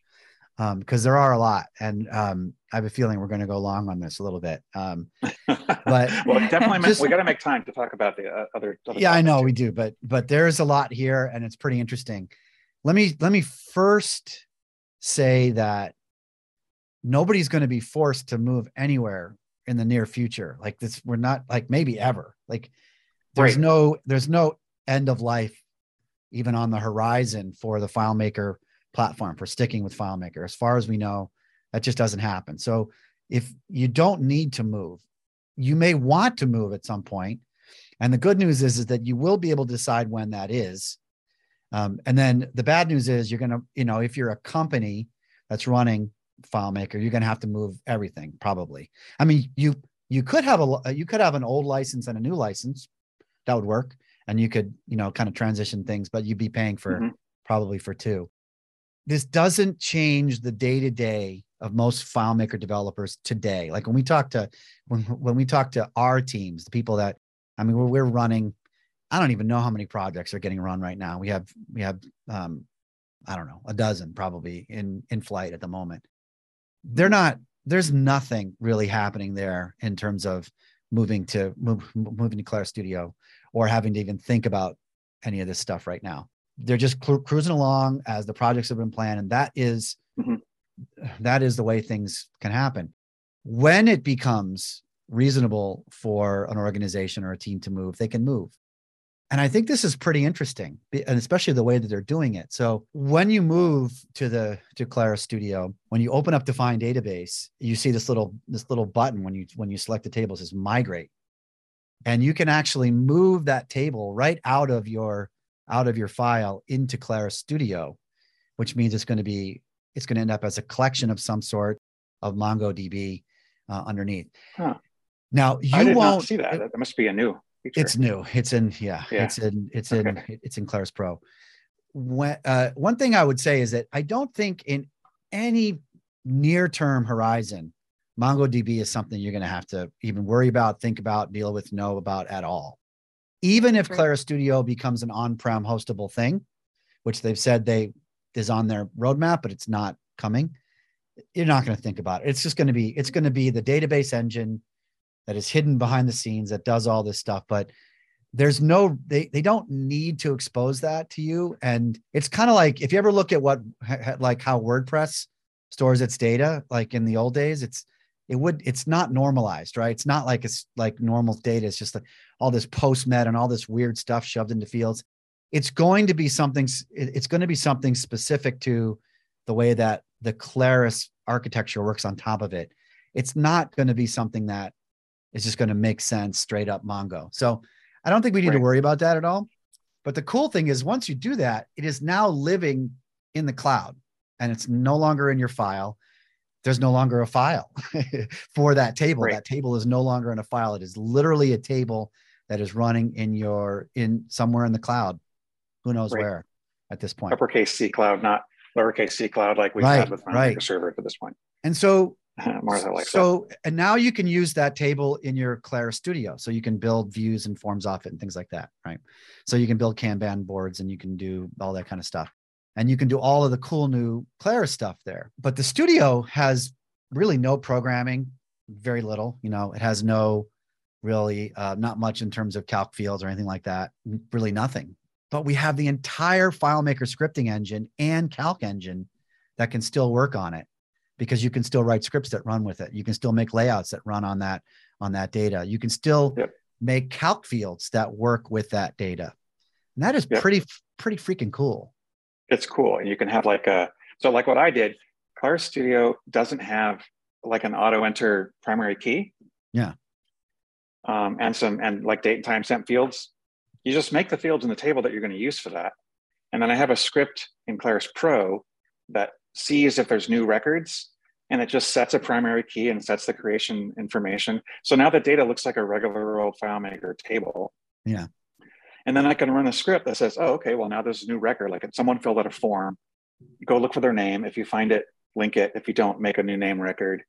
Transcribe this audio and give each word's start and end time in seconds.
Um, 0.59 0.79
because 0.79 1.05
um, 1.05 1.11
there 1.11 1.19
are 1.19 1.33
a 1.33 1.39
lot, 1.39 1.67
and 1.79 2.09
um, 2.11 2.55
I 2.73 2.77
have 2.77 2.85
a 2.85 2.91
feeling 2.91 3.21
we're 3.21 3.29
going 3.29 3.41
to 3.41 3.47
go 3.47 3.59
long 3.59 3.89
on 3.89 4.01
this 4.01 4.21
a 4.21 4.23
little 4.23 4.41
bit. 4.41 4.63
Um, 4.75 5.09
but 5.47 6.11
well, 6.27 6.41
definitely, 6.49 6.79
just, 6.89 7.03
we 7.03 7.09
got 7.09 7.19
to 7.19 7.25
make 7.25 7.41
time 7.41 7.65
to 7.65 7.73
talk 7.73 7.93
about 7.93 8.17
the 8.17 8.29
uh, 8.29 8.47
other, 8.55 8.79
other. 8.89 8.99
Yeah, 8.99 9.13
I 9.13 9.21
know 9.21 9.41
too. 9.41 9.45
we 9.45 9.53
do, 9.53 9.73
but 9.73 9.95
but 10.03 10.29
there's 10.29 10.61
a 10.61 10.65
lot 10.65 10.93
here, 10.93 11.31
and 11.33 11.45
it's 11.45 11.57
pretty 11.57 11.81
interesting. 11.81 12.31
Let 12.85 12.95
me 12.95 13.15
let 13.21 13.33
me 13.33 13.43
first 13.43 14.47
say 15.01 15.51
that 15.51 15.95
nobody's 17.03 17.49
going 17.49 17.63
to 17.63 17.69
be 17.69 17.81
forced 17.81 18.31
to 18.31 18.39
move 18.39 18.69
anywhere 18.77 19.37
in 19.67 19.77
the 19.77 19.85
near 19.85 20.07
future. 20.07 20.57
Like 20.61 20.79
this, 20.79 21.03
we're 21.05 21.17
not 21.17 21.45
like 21.49 21.69
maybe 21.69 21.99
ever. 21.99 22.35
Like 22.49 22.71
there's 23.35 23.57
right. 23.57 23.63
no 23.63 23.97
there's 24.07 24.29
no 24.29 24.59
end 24.87 25.09
of 25.09 25.21
life 25.21 25.61
even 26.31 26.55
on 26.55 26.71
the 26.71 26.79
horizon 26.79 27.53
for 27.53 27.81
the 27.81 27.87
FileMaker 27.87 28.57
platform 28.93 29.37
for 29.37 29.47
sticking 29.47 29.85
with 29.85 29.97
FileMaker. 29.97 30.45
As 30.45 30.55
far 30.55 30.77
as 30.77 30.89
we 30.89 30.97
know, 30.97 31.31
that 31.73 31.83
just 31.83 31.99
doesn't 31.99 32.21
happen. 32.21 32.59
So 32.59 32.91
if 33.31 33.53
you 33.69 33.89
don't 33.89 34.23
need 34.23 34.55
to 34.55 34.65
move, 34.65 35.01
you 35.57 35.77
may 35.77 35.95
want 35.95 36.39
to 36.39 36.47
move 36.47 36.73
at 36.73 36.85
some 36.85 37.03
point. 37.03 37.41
And 38.01 38.13
the 38.13 38.19
good 38.19 38.39
news 38.39 38.63
is, 38.63 38.79
is 38.79 38.87
that 38.87 39.07
you 39.07 39.17
will 39.17 39.37
be 39.37 39.51
able 39.51 39.67
to 39.67 39.73
decide 39.73 40.11
when 40.11 40.31
that 40.31 40.51
is. 40.51 40.99
Um, 41.73 42.01
and 42.07 42.19
then 42.19 42.51
the 42.55 42.63
bad 42.63 42.89
news 42.89 43.09
is 43.09 43.31
you're 43.31 43.39
going 43.39 43.51
to, 43.51 43.63
you 43.75 43.85
know, 43.85 44.01
if 44.01 44.17
you're 44.17 44.31
a 44.31 44.37
company 44.37 45.09
that's 45.49 45.69
running 45.69 46.11
FileMaker, 46.53 47.01
you're 47.01 47.11
going 47.11 47.23
to 47.23 47.29
have 47.29 47.41
to 47.41 47.47
move 47.47 47.81
everything 47.87 48.35
probably. 48.41 48.91
I 49.19 49.25
mean, 49.25 49.51
you 49.57 49.75
you 50.09 50.23
could 50.23 50.45
have 50.45 50.61
a 50.61 50.95
you 50.95 51.07
could 51.07 51.21
have 51.21 51.35
an 51.35 51.45
old 51.45 51.65
license 51.65 52.07
and 52.07 52.19
a 52.19 52.21
new 52.21 52.35
license 52.35 52.89
that 53.47 53.55
would 53.55 53.65
work, 53.65 53.97
and 54.27 54.41
you 54.41 54.49
could 54.49 54.75
you 54.87 54.97
know 54.97 55.11
kind 55.11 55.29
of 55.29 55.35
transition 55.35 55.85
things, 55.85 56.09
but 56.09 56.25
you'd 56.25 56.39
be 56.39 56.49
paying 56.49 56.77
for 56.77 56.95
mm-hmm. 56.95 57.09
probably 57.45 57.79
for 57.79 57.95
two. 57.95 58.31
This 59.07 59.25
doesn't 59.25 59.79
change 59.79 60.41
the 60.41 60.53
day 60.53 60.81
to 60.81 60.91
day 60.91 61.45
of 61.61 61.75
most 61.75 62.13
FileMaker 62.13 62.59
developers 62.59 63.19
today. 63.25 63.71
Like 63.71 63.87
when 63.87 63.95
we 63.95 64.03
talk 64.03 64.31
to 64.31 64.49
when 64.87 65.03
when 65.03 65.35
we 65.35 65.45
talk 65.45 65.73
to 65.73 65.91
our 65.97 66.21
teams, 66.21 66.65
the 66.65 66.71
people 66.71 66.97
that 66.97 67.17
I 67.57 67.65
mean, 67.65 67.77
we're, 67.77 67.87
we're 67.87 68.05
running. 68.05 68.55
I 69.11 69.21
don't 69.21 69.31
even 69.31 69.47
know 69.47 69.61
how 69.61 69.71
many 69.71 69.87
projects 69.87 70.35
are 70.35 70.41
getting 70.41 70.61
run 70.61 70.81
right 70.81 70.99
now. 70.99 71.19
We 71.19 71.29
have 71.29 71.47
we 71.73 71.83
have 71.83 72.01
um, 72.29 72.65
I 73.27 73.37
don't 73.37 73.47
know 73.47 73.61
a 73.67 73.75
dozen 73.75 74.15
probably 74.15 74.67
in 74.69 75.03
in 75.11 75.21
flight 75.21 75.53
at 75.53 75.61
the 75.61 75.69
moment 75.69 76.05
they're 76.85 77.09
not 77.09 77.39
there's 77.67 77.93
nothing 77.93 78.55
really 78.61 78.87
happening 78.87 79.35
there 79.35 79.75
in 79.81 79.97
terms 79.97 80.27
of 80.27 80.49
moving 80.95 81.27
to 81.27 81.53
move, 81.57 81.91
moving 81.95 82.39
to 82.39 82.45
Claris 82.45 82.69
Studio 82.69 83.15
or 83.53 83.67
having 83.67 83.95
to 83.95 84.01
even 84.01 84.19
think 84.19 84.47
about 84.47 84.77
any 85.25 85.41
of 85.41 85.49
this 85.49 85.59
stuff 85.59 85.87
right 85.87 86.03
now. 86.03 86.29
They're 86.59 86.77
just 86.77 87.01
cru- 87.01 87.23
cruising 87.23 87.53
along 87.53 88.03
as 88.07 88.27
the 88.27 88.35
projects 88.35 88.69
have 88.69 88.79
been 88.79 88.91
planned, 88.91 89.19
and 89.19 89.31
that 89.31 89.53
is, 89.57 89.97
mm-hmm. 90.19 90.37
that 91.21 91.43
is 91.43 91.57
the 91.57 91.65
way 91.65 91.81
things 91.81 92.29
can 92.41 92.53
happen. 92.53 92.95
When 93.45 93.89
it 93.89 94.05
becomes 94.05 94.83
reasonable 95.11 95.85
for 95.91 96.45
an 96.45 96.57
organization 96.57 97.25
or 97.25 97.33
a 97.33 97.39
team 97.39 97.61
to 97.61 97.71
move, 97.71 97.99
they 97.99 98.09
can 98.09 98.25
move 98.25 98.51
and 99.35 99.41
i 99.41 99.49
think 99.49 99.67
this 99.67 99.83
is 99.83 99.97
pretty 99.97 100.25
interesting 100.25 100.79
and 100.93 101.19
especially 101.19 101.53
the 101.53 101.65
way 101.65 101.77
that 101.77 101.89
they're 101.89 102.01
doing 102.01 102.37
it. 102.37 102.53
So 102.53 102.87
when 102.93 103.31
you 103.31 103.43
move 103.43 103.91
to 104.15 104.29
the 104.29 104.61
to 104.77 104.87
Claris 104.87 105.23
studio 105.23 105.75
when 105.89 106.01
you 106.01 106.13
open 106.13 106.35
up 106.35 106.45
define 106.45 106.79
database 106.79 107.49
you 107.59 107.75
see 107.75 107.91
this 107.91 108.09
little 108.09 108.33
this 108.47 108.71
little 108.71 108.87
button 108.87 109.25
when 109.25 109.35
you 109.35 109.47
when 109.57 109.73
you 109.73 109.77
select 109.77 110.05
the 110.05 110.11
table 110.11 110.37
says 110.37 110.55
migrate. 110.55 111.11
And 112.07 112.23
you 112.23 112.33
can 112.33 112.49
actually 112.49 112.93
move 112.93 113.47
that 113.47 113.69
table 113.69 114.15
right 114.15 114.39
out 114.45 114.71
of 114.71 114.87
your 114.87 115.31
out 115.69 115.89
of 115.89 115.99
your 115.99 116.07
file 116.07 116.63
into 116.69 116.97
Claris 116.97 117.37
studio 117.37 117.99
which 118.55 118.77
means 118.77 118.95
it's 118.95 119.05
going 119.05 119.19
to 119.19 119.25
be 119.25 119.63
it's 119.97 120.07
going 120.07 120.15
to 120.15 120.21
end 120.21 120.31
up 120.31 120.45
as 120.45 120.59
a 120.59 120.63
collection 120.63 121.11
of 121.11 121.19
some 121.19 121.43
sort 121.43 121.81
of 122.23 122.37
mongodb 122.37 123.25
uh, 123.69 123.83
underneath. 123.85 124.29
Huh. 124.57 124.75
now 125.33 125.59
you 125.61 125.97
won't 125.97 126.23
see 126.23 126.37
that. 126.37 126.57
that 126.61 126.79
must 126.79 126.97
be 126.97 127.09
a 127.09 127.13
new 127.13 127.37
feature? 127.71 127.81
It's 127.81 127.97
new. 127.97 128.25
It's 128.33 128.53
in 128.53 128.73
yeah, 128.79 129.05
yeah. 129.11 129.25
It's 129.25 129.39
in 129.39 129.71
it's 129.73 129.93
in 129.93 130.23
it's 130.29 130.59
in 130.59 130.67
Claris 130.67 130.91
Pro. 130.91 131.21
When, 131.93 132.37
uh, 132.45 132.71
one 132.75 132.97
thing 132.97 133.15
I 133.15 133.25
would 133.25 133.41
say 133.41 133.61
is 133.61 133.71
that 133.73 133.87
I 133.93 134.03
don't 134.03 134.33
think 134.35 134.65
in 134.67 134.89
any 135.33 135.81
near 136.25 136.69
term 136.69 137.05
horizon, 137.05 137.73
MongoDB 138.21 138.81
is 138.81 138.91
something 138.91 139.21
you're 139.21 139.33
going 139.33 139.43
to 139.43 139.49
have 139.49 139.67
to 139.69 139.91
even 140.03 140.25
worry 140.25 140.49
about, 140.49 140.81
think 140.81 140.99
about, 140.99 141.33
deal 141.33 141.53
with, 141.53 141.73
know 141.73 141.97
about 141.97 142.27
at 142.29 142.45
all. 142.45 142.79
Even 143.43 143.77
if 143.77 143.89
Claris 143.89 144.21
Studio 144.21 144.63
becomes 144.63 145.03
an 145.03 145.11
on-prem 145.11 145.65
hostable 145.65 146.11
thing, 146.11 146.45
which 147.03 147.21
they've 147.21 147.39
said 147.39 147.67
they 147.67 147.93
is 148.35 148.51
on 148.51 148.67
their 148.67 148.87
roadmap, 148.99 149.43
but 149.43 149.53
it's 149.53 149.69
not 149.69 149.97
coming. 150.19 150.51
You're 151.35 151.47
not 151.47 151.65
going 151.65 151.77
to 151.77 151.83
think 151.83 151.99
about 151.99 152.23
it. 152.23 152.29
It's 152.29 152.43
just 152.43 152.57
going 152.57 152.67
to 152.67 152.73
be 152.73 152.89
it's 152.89 153.11
going 153.11 153.25
to 153.25 153.31
be 153.31 153.51
the 153.51 153.63
database 153.63 154.13
engine 154.13 154.63
that 155.27 155.37
is 155.37 155.49
hidden 155.49 155.79
behind 155.79 156.09
the 156.09 156.13
scenes 156.13 156.51
that 156.51 156.65
does 156.65 156.87
all 156.87 157.03
this 157.03 157.19
stuff 157.19 157.45
but 157.49 157.71
there's 158.35 158.61
no 158.61 158.99
they 159.07 159.31
they 159.33 159.41
don't 159.41 159.71
need 159.71 160.19
to 160.19 160.35
expose 160.35 160.81
that 160.81 161.09
to 161.11 161.23
you. 161.23 161.57
And 161.63 161.99
it's 162.13 162.29
kind 162.29 162.51
of 162.51 162.57
like 162.57 162.83
if 162.83 162.93
you 162.93 162.99
ever 162.99 163.13
look 163.13 163.33
at 163.33 163.41
what 163.41 163.61
like 164.19 164.43
how 164.43 164.61
wordpress 164.61 165.29
stores 165.71 166.01
its 166.01 166.19
data 166.19 166.65
like 166.69 166.95
in 166.95 167.05
the 167.05 167.17
old 167.17 167.35
days 167.35 167.63
it's 167.63 167.87
it 168.29 168.37
would 168.37 168.61
it's 168.65 168.89
not 168.89 169.13
normalized 169.13 169.77
right? 169.77 169.93
It's 169.93 170.05
not 170.05 170.27
like 170.27 170.45
it's 170.45 170.67
like 170.77 171.01
normal 171.01 171.35
data. 171.35 171.67
It's 171.67 171.79
just 171.79 171.95
like 171.95 172.05
all 172.41 172.51
this 172.51 172.67
postmeta 172.67 173.29
and 173.29 173.37
all 173.37 173.49
this 173.49 173.69
weird 173.69 173.97
stuff 173.97 174.25
shoved 174.25 174.51
into 174.51 174.67
fields. 174.67 175.05
It's 175.53 175.71
going 175.71 176.09
to 176.09 176.15
be 176.15 176.29
something 176.29 176.69
it's 176.91 177.29
going 177.29 177.41
to 177.41 177.47
be 177.47 177.55
something 177.55 177.95
specific 177.95 178.59
to 178.61 178.99
the 179.47 179.55
way 179.55 179.75
that 179.75 180.03
the 180.23 180.33
claris 180.33 181.09
architecture 181.29 181.85
works 181.85 182.05
on 182.05 182.17
top 182.17 182.43
of 182.43 182.53
it. 182.53 182.73
It's 183.15 183.37
not 183.37 183.77
going 183.77 183.87
to 183.87 183.95
be 183.95 184.09
something 184.09 184.47
that 184.47 184.73
it's 185.35 185.45
just 185.45 185.59
going 185.59 185.69
to 185.69 185.75
make 185.75 186.01
sense 186.01 186.39
straight 186.39 186.69
up 186.69 186.85
Mongo. 186.85 187.29
So 187.35 187.63
I 188.05 188.11
don't 188.11 188.23
think 188.23 188.35
we 188.35 188.41
need 188.41 188.49
right. 188.49 188.55
to 188.55 188.61
worry 188.61 188.79
about 188.79 189.01
that 189.01 189.17
at 189.17 189.25
all. 189.25 189.49
But 190.05 190.15
the 190.15 190.23
cool 190.23 190.49
thing 190.49 190.69
is, 190.69 190.85
once 190.85 191.09
you 191.09 191.15
do 191.15 191.37
that, 191.37 191.67
it 191.77 191.85
is 191.85 192.01
now 192.01 192.29
living 192.29 192.93
in 193.35 193.47
the 193.47 193.53
cloud 193.53 193.97
and 194.39 194.53
it's 194.53 194.69
no 194.69 194.97
longer 194.97 195.31
in 195.31 195.39
your 195.39 195.49
file. 195.49 195.99
There's 196.63 196.79
no 196.79 196.93
longer 196.93 197.21
a 197.21 197.27
file 197.27 197.71
for 198.55 198.75
that 198.75 198.97
table. 198.97 199.25
Right. 199.25 199.35
That 199.35 199.45
table 199.45 199.77
is 199.77 199.87
no 199.87 200.03
longer 200.03 200.33
in 200.33 200.39
a 200.39 200.45
file. 200.45 200.75
It 200.75 200.83
is 200.83 200.97
literally 200.97 201.53
a 201.53 201.59
table 201.59 202.13
that 202.49 202.61
is 202.61 202.75
running 202.75 203.17
in 203.17 203.35
your 203.35 203.89
in 203.95 204.25
somewhere 204.29 204.65
in 204.65 204.73
the 204.73 204.79
cloud. 204.79 205.19
Who 205.85 205.93
knows 205.93 206.13
right. 206.13 206.23
where 206.23 206.47
at 206.91 207.01
this 207.01 207.13
point? 207.13 207.33
Uppercase 207.33 207.73
C 207.73 207.89
cloud, 207.89 208.23
not 208.23 208.45
lowercase 208.77 209.13
c 209.13 209.29
cloud 209.29 209.57
like 209.59 209.75
we've 209.75 209.85
had 209.85 210.11
with 210.11 210.23
right. 210.27 210.61
server 210.63 210.91
to 210.93 211.03
this 211.03 211.17
point. 211.17 211.37
And 211.63 211.77
so 211.77 212.17
Martha 212.63 212.91
so, 213.05 213.47
that. 213.49 213.59
and 213.65 213.77
now 213.77 213.95
you 213.95 214.11
can 214.11 214.27
use 214.27 214.53
that 214.55 214.75
table 214.75 215.17
in 215.17 215.37
your 215.37 215.57
Claris 215.57 215.97
Studio. 215.97 216.37
So 216.37 216.51
you 216.51 216.61
can 216.61 216.79
build 216.79 217.13
views 217.13 217.47
and 217.47 217.59
forms 217.59 217.87
off 217.87 218.07
it 218.07 218.13
and 218.13 218.21
things 218.21 218.35
like 218.35 218.49
that, 218.51 218.71
right? 218.85 218.99
So 219.47 219.57
you 219.57 219.67
can 219.67 219.77
build 219.77 219.97
Kanban 219.97 220.45
boards 220.45 220.81
and 220.81 220.91
you 220.91 220.99
can 220.99 221.17
do 221.17 221.49
all 221.61 221.73
that 221.75 221.87
kind 221.87 222.01
of 222.01 222.07
stuff. 222.07 222.33
And 222.77 222.91
you 222.91 222.97
can 222.97 223.07
do 223.07 223.21
all 223.21 223.45
of 223.45 223.53
the 223.53 223.59
cool 223.59 223.87
new 223.87 224.27
Claris 224.41 224.73
stuff 224.73 224.97
there. 225.05 225.31
But 225.41 225.55
the 225.55 225.63
studio 225.63 226.23
has 226.23 226.73
really 227.13 227.39
no 227.39 227.57
programming, 227.57 228.33
very 228.69 229.01
little. 229.01 229.39
You 229.43 229.51
know, 229.51 229.73
it 229.73 229.81
has 229.81 230.03
no 230.03 230.49
really, 231.03 231.53
uh, 231.55 231.77
not 231.79 232.01
much 232.01 232.21
in 232.21 232.33
terms 232.33 232.57
of 232.57 232.67
calc 232.67 232.95
fields 232.95 233.23
or 233.23 233.29
anything 233.29 233.47
like 233.47 233.65
that, 233.65 233.93
really 234.33 234.51
nothing. 234.51 234.97
But 235.31 235.45
we 235.45 235.55
have 235.55 235.77
the 235.77 235.87
entire 235.87 236.51
FileMaker 236.51 237.03
scripting 237.03 237.49
engine 237.49 237.91
and 238.01 238.29
calc 238.29 238.65
engine 238.65 239.09
that 239.57 239.71
can 239.71 239.81
still 239.81 240.11
work 240.11 240.35
on 240.35 240.55
it 240.55 240.67
because 241.19 241.43
you 241.43 241.51
can 241.51 241.63
still 241.63 241.85
write 241.85 242.05
scripts 242.05 242.31
that 242.31 242.45
run 242.45 242.65
with 242.65 242.81
it. 242.81 242.93
You 242.93 243.05
can 243.05 243.15
still 243.15 243.33
make 243.33 243.55
layouts 243.55 243.91
that 243.91 244.01
run 244.05 244.25
on 244.25 244.41
that 244.41 244.63
on 245.01 245.13
that 245.13 245.31
data. 245.33 245.65
You 245.65 245.79
can 245.79 245.91
still 245.91 246.35
yep. 246.37 246.53
make 246.81 247.11
calc 247.11 247.47
fields 247.47 247.91
that 247.91 248.13
work 248.13 248.51
with 248.51 248.71
that 248.71 248.97
data. 248.97 249.33
And 249.97 250.05
that 250.05 250.15
is 250.15 250.27
Yep. 250.31 250.41
pretty 250.41 250.63
pretty 250.97 251.17
freaking 251.17 251.53
cool. 251.53 251.93
It's 252.49 252.67
cool. 252.67 252.99
And 252.99 253.09
you 253.09 253.17
can 253.17 253.29
have 253.29 253.47
like 253.47 253.67
a, 253.67 253.91
so 254.19 254.31
like 254.31 254.47
what 254.47 254.59
I 254.59 254.71
did, 254.71 254.97
Claris 255.39 255.65
Studio 255.65 256.17
doesn't 256.29 256.61
have 256.61 257.03
like 257.43 257.65
an 257.65 257.75
auto 257.75 258.05
enter 258.05 258.53
primary 258.63 258.97
key. 258.97 259.33
Yeah. 259.73 259.95
Um, 261.07 261.37
and 261.41 261.55
some, 261.55 261.81
and 261.83 262.05
like 262.05 262.23
date 262.23 262.37
and 262.37 262.45
time 262.45 262.65
stamp 262.65 262.87
fields. 262.87 263.31
You 263.83 263.93
just 263.93 264.13
make 264.13 264.29
the 264.29 264.39
fields 264.39 264.65
in 264.65 264.71
the 264.71 264.77
table 264.77 265.03
that 265.03 265.13
you're 265.13 265.21
going 265.21 265.33
to 265.33 265.37
use 265.37 265.59
for 265.59 265.71
that. 265.71 265.93
And 266.53 266.63
then 266.63 266.71
I 266.71 266.75
have 266.75 266.91
a 266.91 266.97
script 266.97 267.49
in 267.67 267.77
Claris 267.77 268.09
Pro 268.15 268.65
that 269.11 269.31
sees 269.55 269.99
if 269.99 270.09
there's 270.09 270.29
new 270.29 270.45
records 270.45 271.11
and 271.51 271.61
it 271.61 271.69
just 271.69 271.91
sets 271.91 272.15
a 272.15 272.19
primary 272.19 272.63
key 272.63 272.89
and 272.89 273.05
sets 273.05 273.27
the 273.27 273.33
creation 273.33 273.93
information. 273.99 274.61
So 274.83 274.97
now 274.97 275.11
the 275.11 275.21
data 275.21 275.45
looks 275.45 275.65
like 275.65 275.77
a 275.77 275.85
regular 275.85 276.41
old 276.41 276.57
FileMaker 276.63 277.17
table. 277.19 277.73
Yeah. 278.05 278.27
And 279.07 279.17
then 279.17 279.27
I 279.27 279.35
can 279.35 279.51
run 279.51 279.67
a 279.67 279.73
script 279.73 280.07
that 280.07 280.17
says, 280.17 280.39
oh, 280.41 280.55
okay, 280.55 280.75
well, 280.75 280.89
now 280.89 281.03
there's 281.03 281.23
a 281.23 281.27
new 281.27 281.39
record. 281.39 281.71
Like 281.71 281.87
someone 281.93 282.19
filled 282.19 282.39
out 282.39 282.47
a 282.47 282.51
form, 282.51 282.97
go 283.67 283.79
look 283.79 283.95
for 283.95 284.01
their 284.01 284.13
name. 284.13 284.45
If 284.45 284.57
you 284.57 284.65
find 284.65 284.93
it, 284.93 285.05
link 285.37 285.57
it. 285.57 285.73
If 285.75 285.89
you 285.89 285.95
don't, 285.95 286.21
make 286.21 286.39
a 286.39 286.43
new 286.43 286.57
name 286.57 286.81
record. 286.81 287.23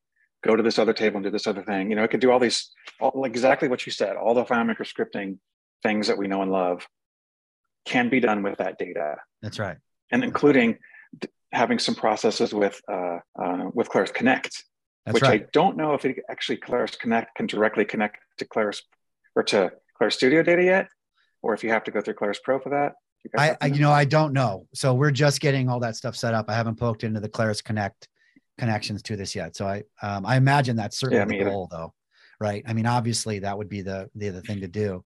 Go 0.43 0.55
to 0.55 0.63
this 0.63 0.79
other 0.79 0.93
table 0.93 1.17
and 1.17 1.25
do 1.25 1.31
this 1.31 1.47
other 1.47 1.63
thing. 1.63 1.89
You 1.89 1.95
know, 1.95 2.03
it 2.03 2.11
could 2.11 2.21
do 2.21 2.31
all 2.31 2.39
these, 2.39 2.71
all, 3.01 3.25
exactly 3.25 3.67
what 3.67 3.85
you 3.85 3.91
said, 3.91 4.15
all 4.15 4.33
the 4.33 4.45
FileMaker 4.45 4.81
scripting 4.81 5.39
things 5.83 6.07
that 6.07 6.17
we 6.17 6.27
know 6.27 6.41
and 6.41 6.51
love 6.51 6.87
can 7.85 8.09
be 8.09 8.19
done 8.19 8.41
with 8.41 8.57
that 8.57 8.77
data 8.79 9.17
That's 9.41 9.59
right. 9.59 9.77
and 10.11 10.23
including 10.23 10.77
having 11.55 11.79
some 11.79 11.95
processes 11.95 12.53
with 12.53 12.79
uh, 12.91 13.19
uh, 13.41 13.69
with 13.73 13.89
Claris 13.89 14.11
Connect, 14.11 14.63
That's 15.05 15.13
which 15.15 15.23
right. 15.23 15.41
I 15.43 15.45
don't 15.53 15.77
know 15.77 15.93
if 15.93 16.05
it 16.05 16.17
actually 16.29 16.57
Claris 16.57 16.95
Connect 16.95 17.35
can 17.35 17.47
directly 17.47 17.85
connect 17.85 18.17
to 18.37 18.45
Claris 18.45 18.83
or 19.35 19.43
to 19.43 19.71
Claris 19.97 20.15
Studio 20.15 20.43
data 20.43 20.63
yet, 20.63 20.87
or 21.41 21.53
if 21.53 21.63
you 21.63 21.69
have 21.71 21.83
to 21.85 21.91
go 21.91 22.01
through 22.01 22.15
Claris 22.15 22.39
Pro 22.43 22.59
for 22.59 22.69
that. 22.69 22.93
You 23.23 23.31
I, 23.37 23.57
I 23.61 23.65
you 23.67 23.79
know 23.79 23.91
I 23.91 24.05
don't 24.05 24.33
know. 24.33 24.67
So 24.73 24.93
we're 24.93 25.11
just 25.11 25.39
getting 25.41 25.69
all 25.69 25.79
that 25.79 25.95
stuff 25.95 26.15
set 26.15 26.33
up. 26.33 26.45
I 26.49 26.53
haven't 26.53 26.75
poked 26.77 27.03
into 27.03 27.19
the 27.19 27.29
Claris 27.29 27.61
Connect 27.61 28.07
connections 28.57 29.01
to 29.03 29.15
this 29.15 29.35
yet. 29.35 29.55
So 29.55 29.65
I 29.67 29.83
um, 30.01 30.25
I 30.25 30.37
imagine 30.37 30.75
that's 30.75 30.99
certainly 30.99 31.19
Yeah, 31.19 31.25
the 31.25 31.41
either. 31.41 31.49
goal 31.49 31.67
though. 31.71 31.93
Right. 32.39 32.63
I 32.67 32.73
mean, 32.73 32.85
obviously 32.85 33.39
that 33.39 33.57
would 33.57 33.69
be 33.69 33.81
the 33.81 34.09
the 34.15 34.29
other 34.29 34.41
thing 34.41 34.61
to 34.61 34.67
do. 34.67 35.03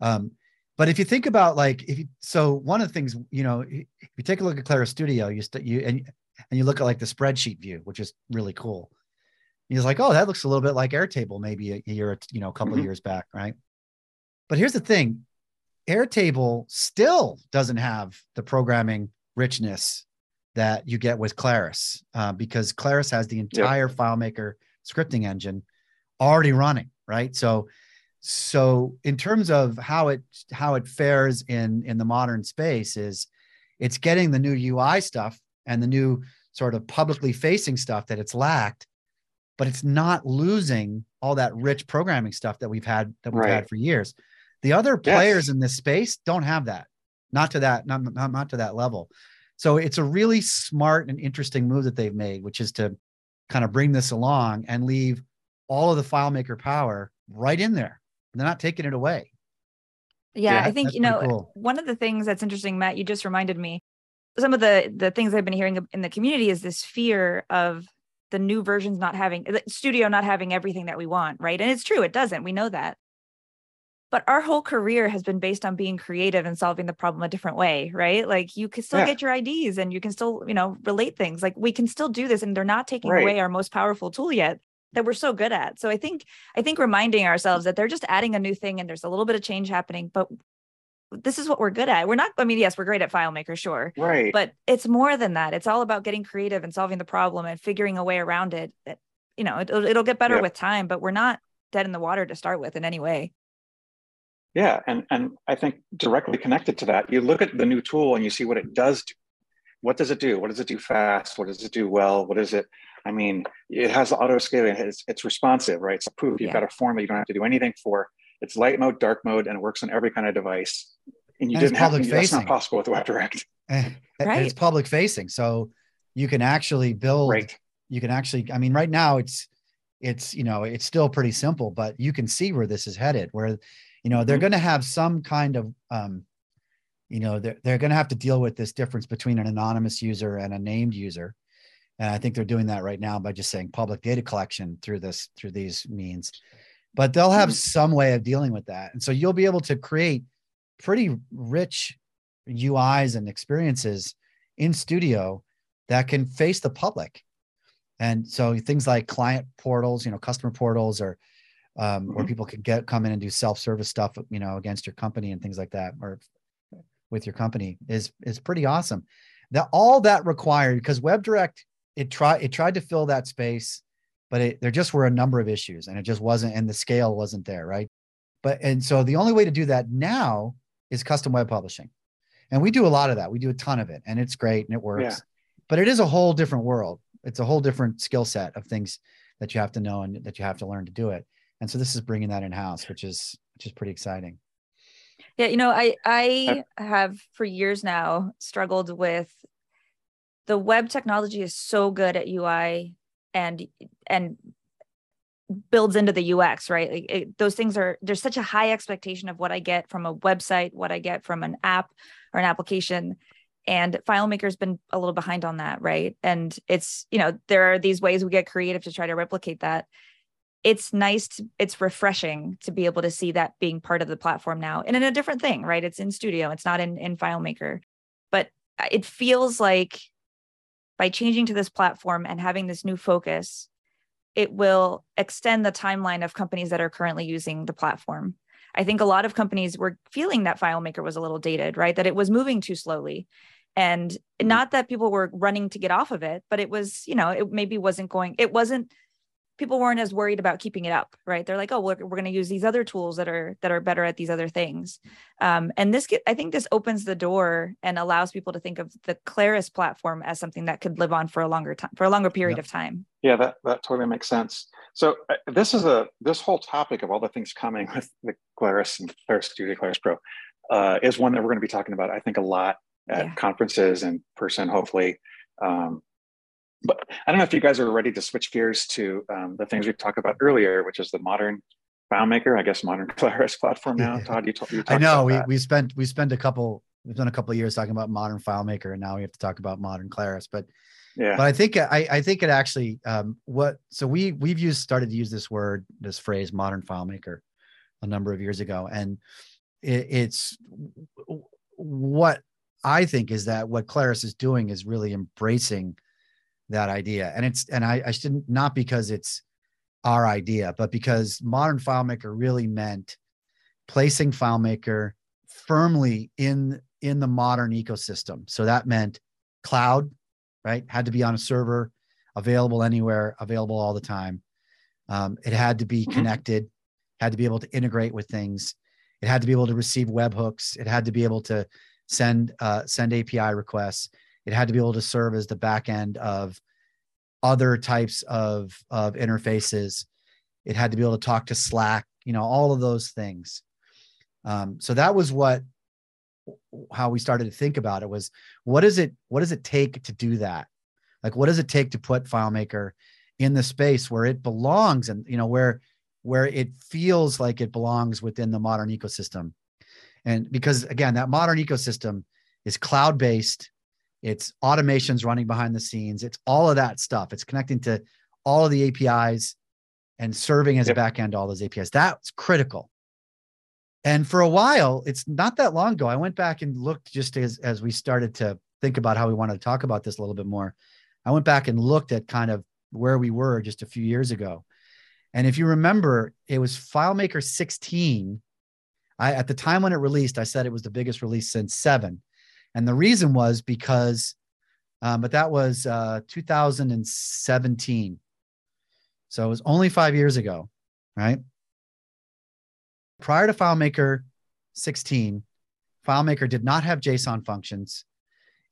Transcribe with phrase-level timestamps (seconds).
[0.00, 0.32] Um,
[0.80, 3.60] but if you think about like if you so one of the things, you know,
[3.60, 6.10] if you take a look at Claris Studio, you st- you and
[6.50, 8.90] and you look at like the spreadsheet view, which is really cool.
[9.68, 12.48] You're like, oh, that looks a little bit like Airtable, maybe a year, you know,
[12.48, 12.84] a couple of Mhm.
[12.84, 13.52] years back, right?
[14.48, 15.26] But here's the thing:
[15.86, 20.06] Airtable still doesn't have the programming richness
[20.54, 24.54] that you get with Claris, uh, because Claris has the entire FileMaker
[24.90, 25.62] scripting engine
[26.18, 27.36] already running, right?
[27.36, 27.68] So,
[28.20, 33.26] so in terms of how it how it fares in in the modern space is,
[33.78, 38.18] it's getting the new UI stuff and the new sort of publicly facing stuff that
[38.18, 38.86] it's lacked,
[39.56, 43.52] but it's not losing all that rich programming stuff that we've had that we've Right.
[43.54, 44.14] had for years.
[44.62, 45.14] The other Yes.
[45.14, 46.86] players in this space don't have that,
[47.32, 49.08] not to that, not, not, not to that level.
[49.56, 52.96] So it's a really smart and interesting move that they've made, which is to
[53.48, 55.22] kind of bring this along and leave
[55.68, 57.99] all of the FileMaker power right in there.
[58.34, 59.32] They're not taking it away.
[60.34, 61.54] Yeah, Yeah, I think you know cool.
[61.54, 62.96] one of the things that's interesting, Matt.
[62.96, 63.82] You just reminded me.
[64.38, 67.86] Some of the the things I've been hearing in the community is this fear of
[68.30, 71.60] the new versions not having the studio not having everything that we want, right?
[71.60, 72.44] And it's true, it doesn't.
[72.44, 72.96] We know that.
[74.10, 77.28] But our whole career has been based on being creative and solving the problem a
[77.28, 78.26] different way, right?
[78.26, 79.06] Like you can still Yeah.
[79.06, 81.42] get your IDs and you can still, you know, relate things.
[81.42, 83.20] Like we can still do this, and they're not taking Right.
[83.20, 84.60] away our most powerful tool yet
[84.92, 85.80] that we're so good at.
[85.80, 86.24] So I think
[86.56, 89.24] I think reminding ourselves that they're just adding a new thing and there's a little
[89.24, 90.28] bit of change happening, but
[91.12, 92.06] this is what we're good at.
[92.06, 94.32] We're not, I mean, yes, we're great at FileMaker, sure, Right.
[94.32, 95.54] but it's more than that.
[95.54, 98.72] It's all about getting creative and solving the problem and figuring a way around it.
[98.86, 98.98] That
[99.36, 100.42] you know, it'll, it'll get better Yeah.
[100.42, 101.40] with time, but we're not
[101.72, 103.32] dead in the water to start with in any way.
[104.54, 108.16] Yeah, and and I think directly connected to that, you look at the new tool
[108.16, 109.14] and you see what it does do.
[109.82, 110.38] What does it do?
[110.38, 111.38] What does it do fast?
[111.38, 112.26] What does it do well?
[112.26, 112.66] What is it?
[113.06, 114.76] I mean, it has auto scaling.
[114.76, 115.96] It's, it's responsive, right?
[115.96, 116.40] It's a proof.
[116.40, 116.52] You've Yeah.
[116.54, 118.08] got a form that you don't have to do anything for.
[118.40, 120.94] It's light mode, dark mode, and it works on every kind of device.
[121.40, 123.44] And you And didn't have public to, that's not possible with WebDirect.
[123.68, 124.42] And and Right.
[124.42, 125.28] it's public facing.
[125.28, 125.70] So
[126.14, 127.56] you can actually build Right.
[127.88, 129.48] you can actually i mean right now it's
[130.00, 133.28] it's you know it's still pretty simple but you can see where this is headed
[133.32, 133.58] where
[134.04, 134.40] you know they're Mhm.
[134.40, 136.24] going to have some kind of um
[137.08, 140.02] you know they're, they're going to have to deal with this difference between an anonymous
[140.02, 141.34] user and a named user
[142.00, 144.98] and i think they're doing that right now by just saying public data collection through
[144.98, 146.32] this through these means
[146.94, 147.54] but they'll have Mhm.
[147.54, 150.24] some way of dealing with that and so you'll be able to create
[150.82, 151.96] pretty rich
[152.48, 154.16] uis and experiences
[154.56, 155.44] in studio
[155.88, 157.22] that can face the public
[158.00, 161.18] and so things like client portals, you know, customer portals, or
[161.78, 162.28] um, where Mhm.
[162.28, 165.42] people can get come in and do self-service stuff, you know, against your company and
[165.42, 166.18] things like that, or
[167.10, 169.04] with your company is is pretty awesome.
[169.50, 171.58] That all that required because WebDirect
[172.00, 173.82] it tried it tried to fill that space,
[174.30, 176.74] but it, there just were a number of issues, and it just wasn't, and the
[176.74, 177.88] scale wasn't there, right?
[178.42, 180.54] But and so the only way to do that now
[180.90, 181.90] is custom web publishing,
[182.50, 183.30] and we do a lot of that.
[183.30, 185.02] We do a ton of it, and it's great and it works.
[185.02, 185.16] Yeah.
[185.68, 188.98] But it is a whole different world it's a whole different skill set of things
[189.40, 191.26] that you have to know and that you have to learn to do it
[191.60, 194.38] and so this is bringing that in house which is which is pretty exciting
[195.36, 199.30] Yeah, you know, I I have for years now struggled with
[200.50, 202.94] the web technology is so good at UI
[203.32, 203.68] and
[204.08, 204.36] and
[205.70, 206.90] builds into the UX, right?
[206.90, 210.06] Like it, those things are there's such a high expectation of what I get from
[210.06, 211.92] a website, what I get from an app
[212.34, 213.14] or an application.
[213.68, 216.16] And FileMaker's been a little behind on that, right?
[216.24, 219.60] And it's, you know, there are these ways we get creative to try to replicate
[219.60, 219.86] that.
[220.64, 224.16] it's nice to, it's refreshing to be able to see that being part of the
[224.16, 227.16] platform now and in a different thing right it's in studio it's not in in
[227.16, 227.80] filemaker
[228.30, 230.00] but uh, it feels like
[231.00, 233.70] by changing to this platform and having this new focus
[234.36, 238.34] it will extend the timeline of companies that are currently using the platform.
[238.74, 241.96] I think a lot of companies were feeling that filemaker was a little dated right?
[241.96, 243.26] That it was moving too slowly.
[243.74, 244.46] And mm-hmm.
[244.46, 247.30] not that people were running to get off of it but it was you know
[247.30, 248.92] it maybe wasn't going it wasn't
[249.60, 251.46] people weren't as worried about keeping it up right?
[251.46, 253.80] They're like oh we're, we're going to use these other tools that are that are
[253.80, 254.98] better at these other things.
[255.40, 258.92] Um, and this i think this opens the door and allows people to think of
[259.04, 262.10] the claris platform as something that could live on for a longer time for a
[262.10, 263.06] longer period of time.
[263.22, 264.66] Yeah that that totally makes sense.
[264.94, 268.34] So uh, this is a this whole topic of all the things coming with the
[268.58, 270.16] claris and claris studio claris pro
[270.70, 272.76] uh, is one that we're going to be talking about i think a lot
[273.10, 273.34] at yeah.
[273.34, 275.18] conferences and person hopefully.
[275.62, 276.02] Um,
[276.82, 279.66] but I don't know if you guys are ready to switch gears to um, the
[279.66, 281.62] things we talked about earlier, which is the modern
[282.12, 284.18] FileMaker, I guess modern Claris platform now.
[284.20, 287.28] Todd, you, t- you I know we, we spent we spent a couple we've done
[287.28, 289.80] a couple of years talking about modern FileMaker, and now we have to talk about
[289.80, 290.48] modern Claris.
[290.50, 290.66] But
[291.16, 294.80] yeah, but I think I, I think it actually um, what so we we've used
[294.80, 297.38] started to use this word this phrase modern FileMaker
[298.02, 299.18] a number of years ago, and
[299.82, 300.56] it, it's
[301.76, 302.40] what
[302.82, 305.96] I think is that what Claris is doing is really embracing
[306.70, 307.32] that idea.
[307.36, 309.42] And it's and I, I shouldn't not because it's
[310.04, 313.16] our idea, but because modern FileMaker really meant
[313.86, 315.12] placing FileMaker
[315.48, 318.48] firmly in in the modern ecosystem.
[318.48, 319.20] So that meant
[319.62, 320.10] cloud,
[320.64, 320.84] right?
[320.88, 321.90] Had to be on a server,
[322.36, 324.42] available anywhere, available all the time.
[325.08, 326.12] Um, it had to be mm-hmm.
[326.12, 326.70] connected,
[327.20, 328.74] had to be able to integrate with things.
[329.22, 330.78] It had to be able to receive webhooks.
[330.78, 331.66] It had to be able to
[332.08, 334.08] send uh, send API requests.
[334.46, 336.60] It had to be able to serve as the back end of
[337.42, 340.06] other types of, of interfaces.
[340.64, 343.62] It had to be able to talk to Slack, you know, all of those things.
[344.44, 345.62] Um, so that was what
[346.92, 348.30] how we started to think about it was
[348.64, 350.66] what is it what does it take to do that
[351.22, 352.90] like what does it take to put filemaker
[353.38, 355.80] in the space where it belongs and you know where
[356.22, 359.52] where it feels like it belongs within the modern ecosystem
[360.24, 362.24] and because again that modern ecosystem
[362.64, 363.70] is cloud based
[364.22, 366.22] it's automations running behind the scenes.
[366.22, 367.32] It's all of that stuff.
[367.32, 368.02] It's connecting to
[368.44, 369.56] all of the apis
[370.18, 370.96] and serving as yep.
[370.96, 372.90] a backend to all those apis that's critical.
[374.04, 377.36] And for a while it's not that long ago i went back and looked just
[377.36, 380.22] as as we started to think about how we wanted to talk about this a
[380.22, 380.74] little bit more.
[381.24, 384.30] I went back and looked at kind of where we were just a few years
[384.30, 384.64] ago.
[385.34, 388.40] And if you remember it was filemaker 16
[389.18, 391.74] I, at the time when it released, I said it was the biggest release since
[391.74, 392.22] seven.
[392.74, 394.34] And the reason was because,
[395.02, 398.18] um, but that was uh, 2017.
[399.28, 400.68] So it was only five years ago,
[401.16, 401.38] right?
[403.20, 404.20] Prior to FileMaker
[404.74, 405.42] 16,
[406.06, 408.04] FileMaker did not have JSON functions.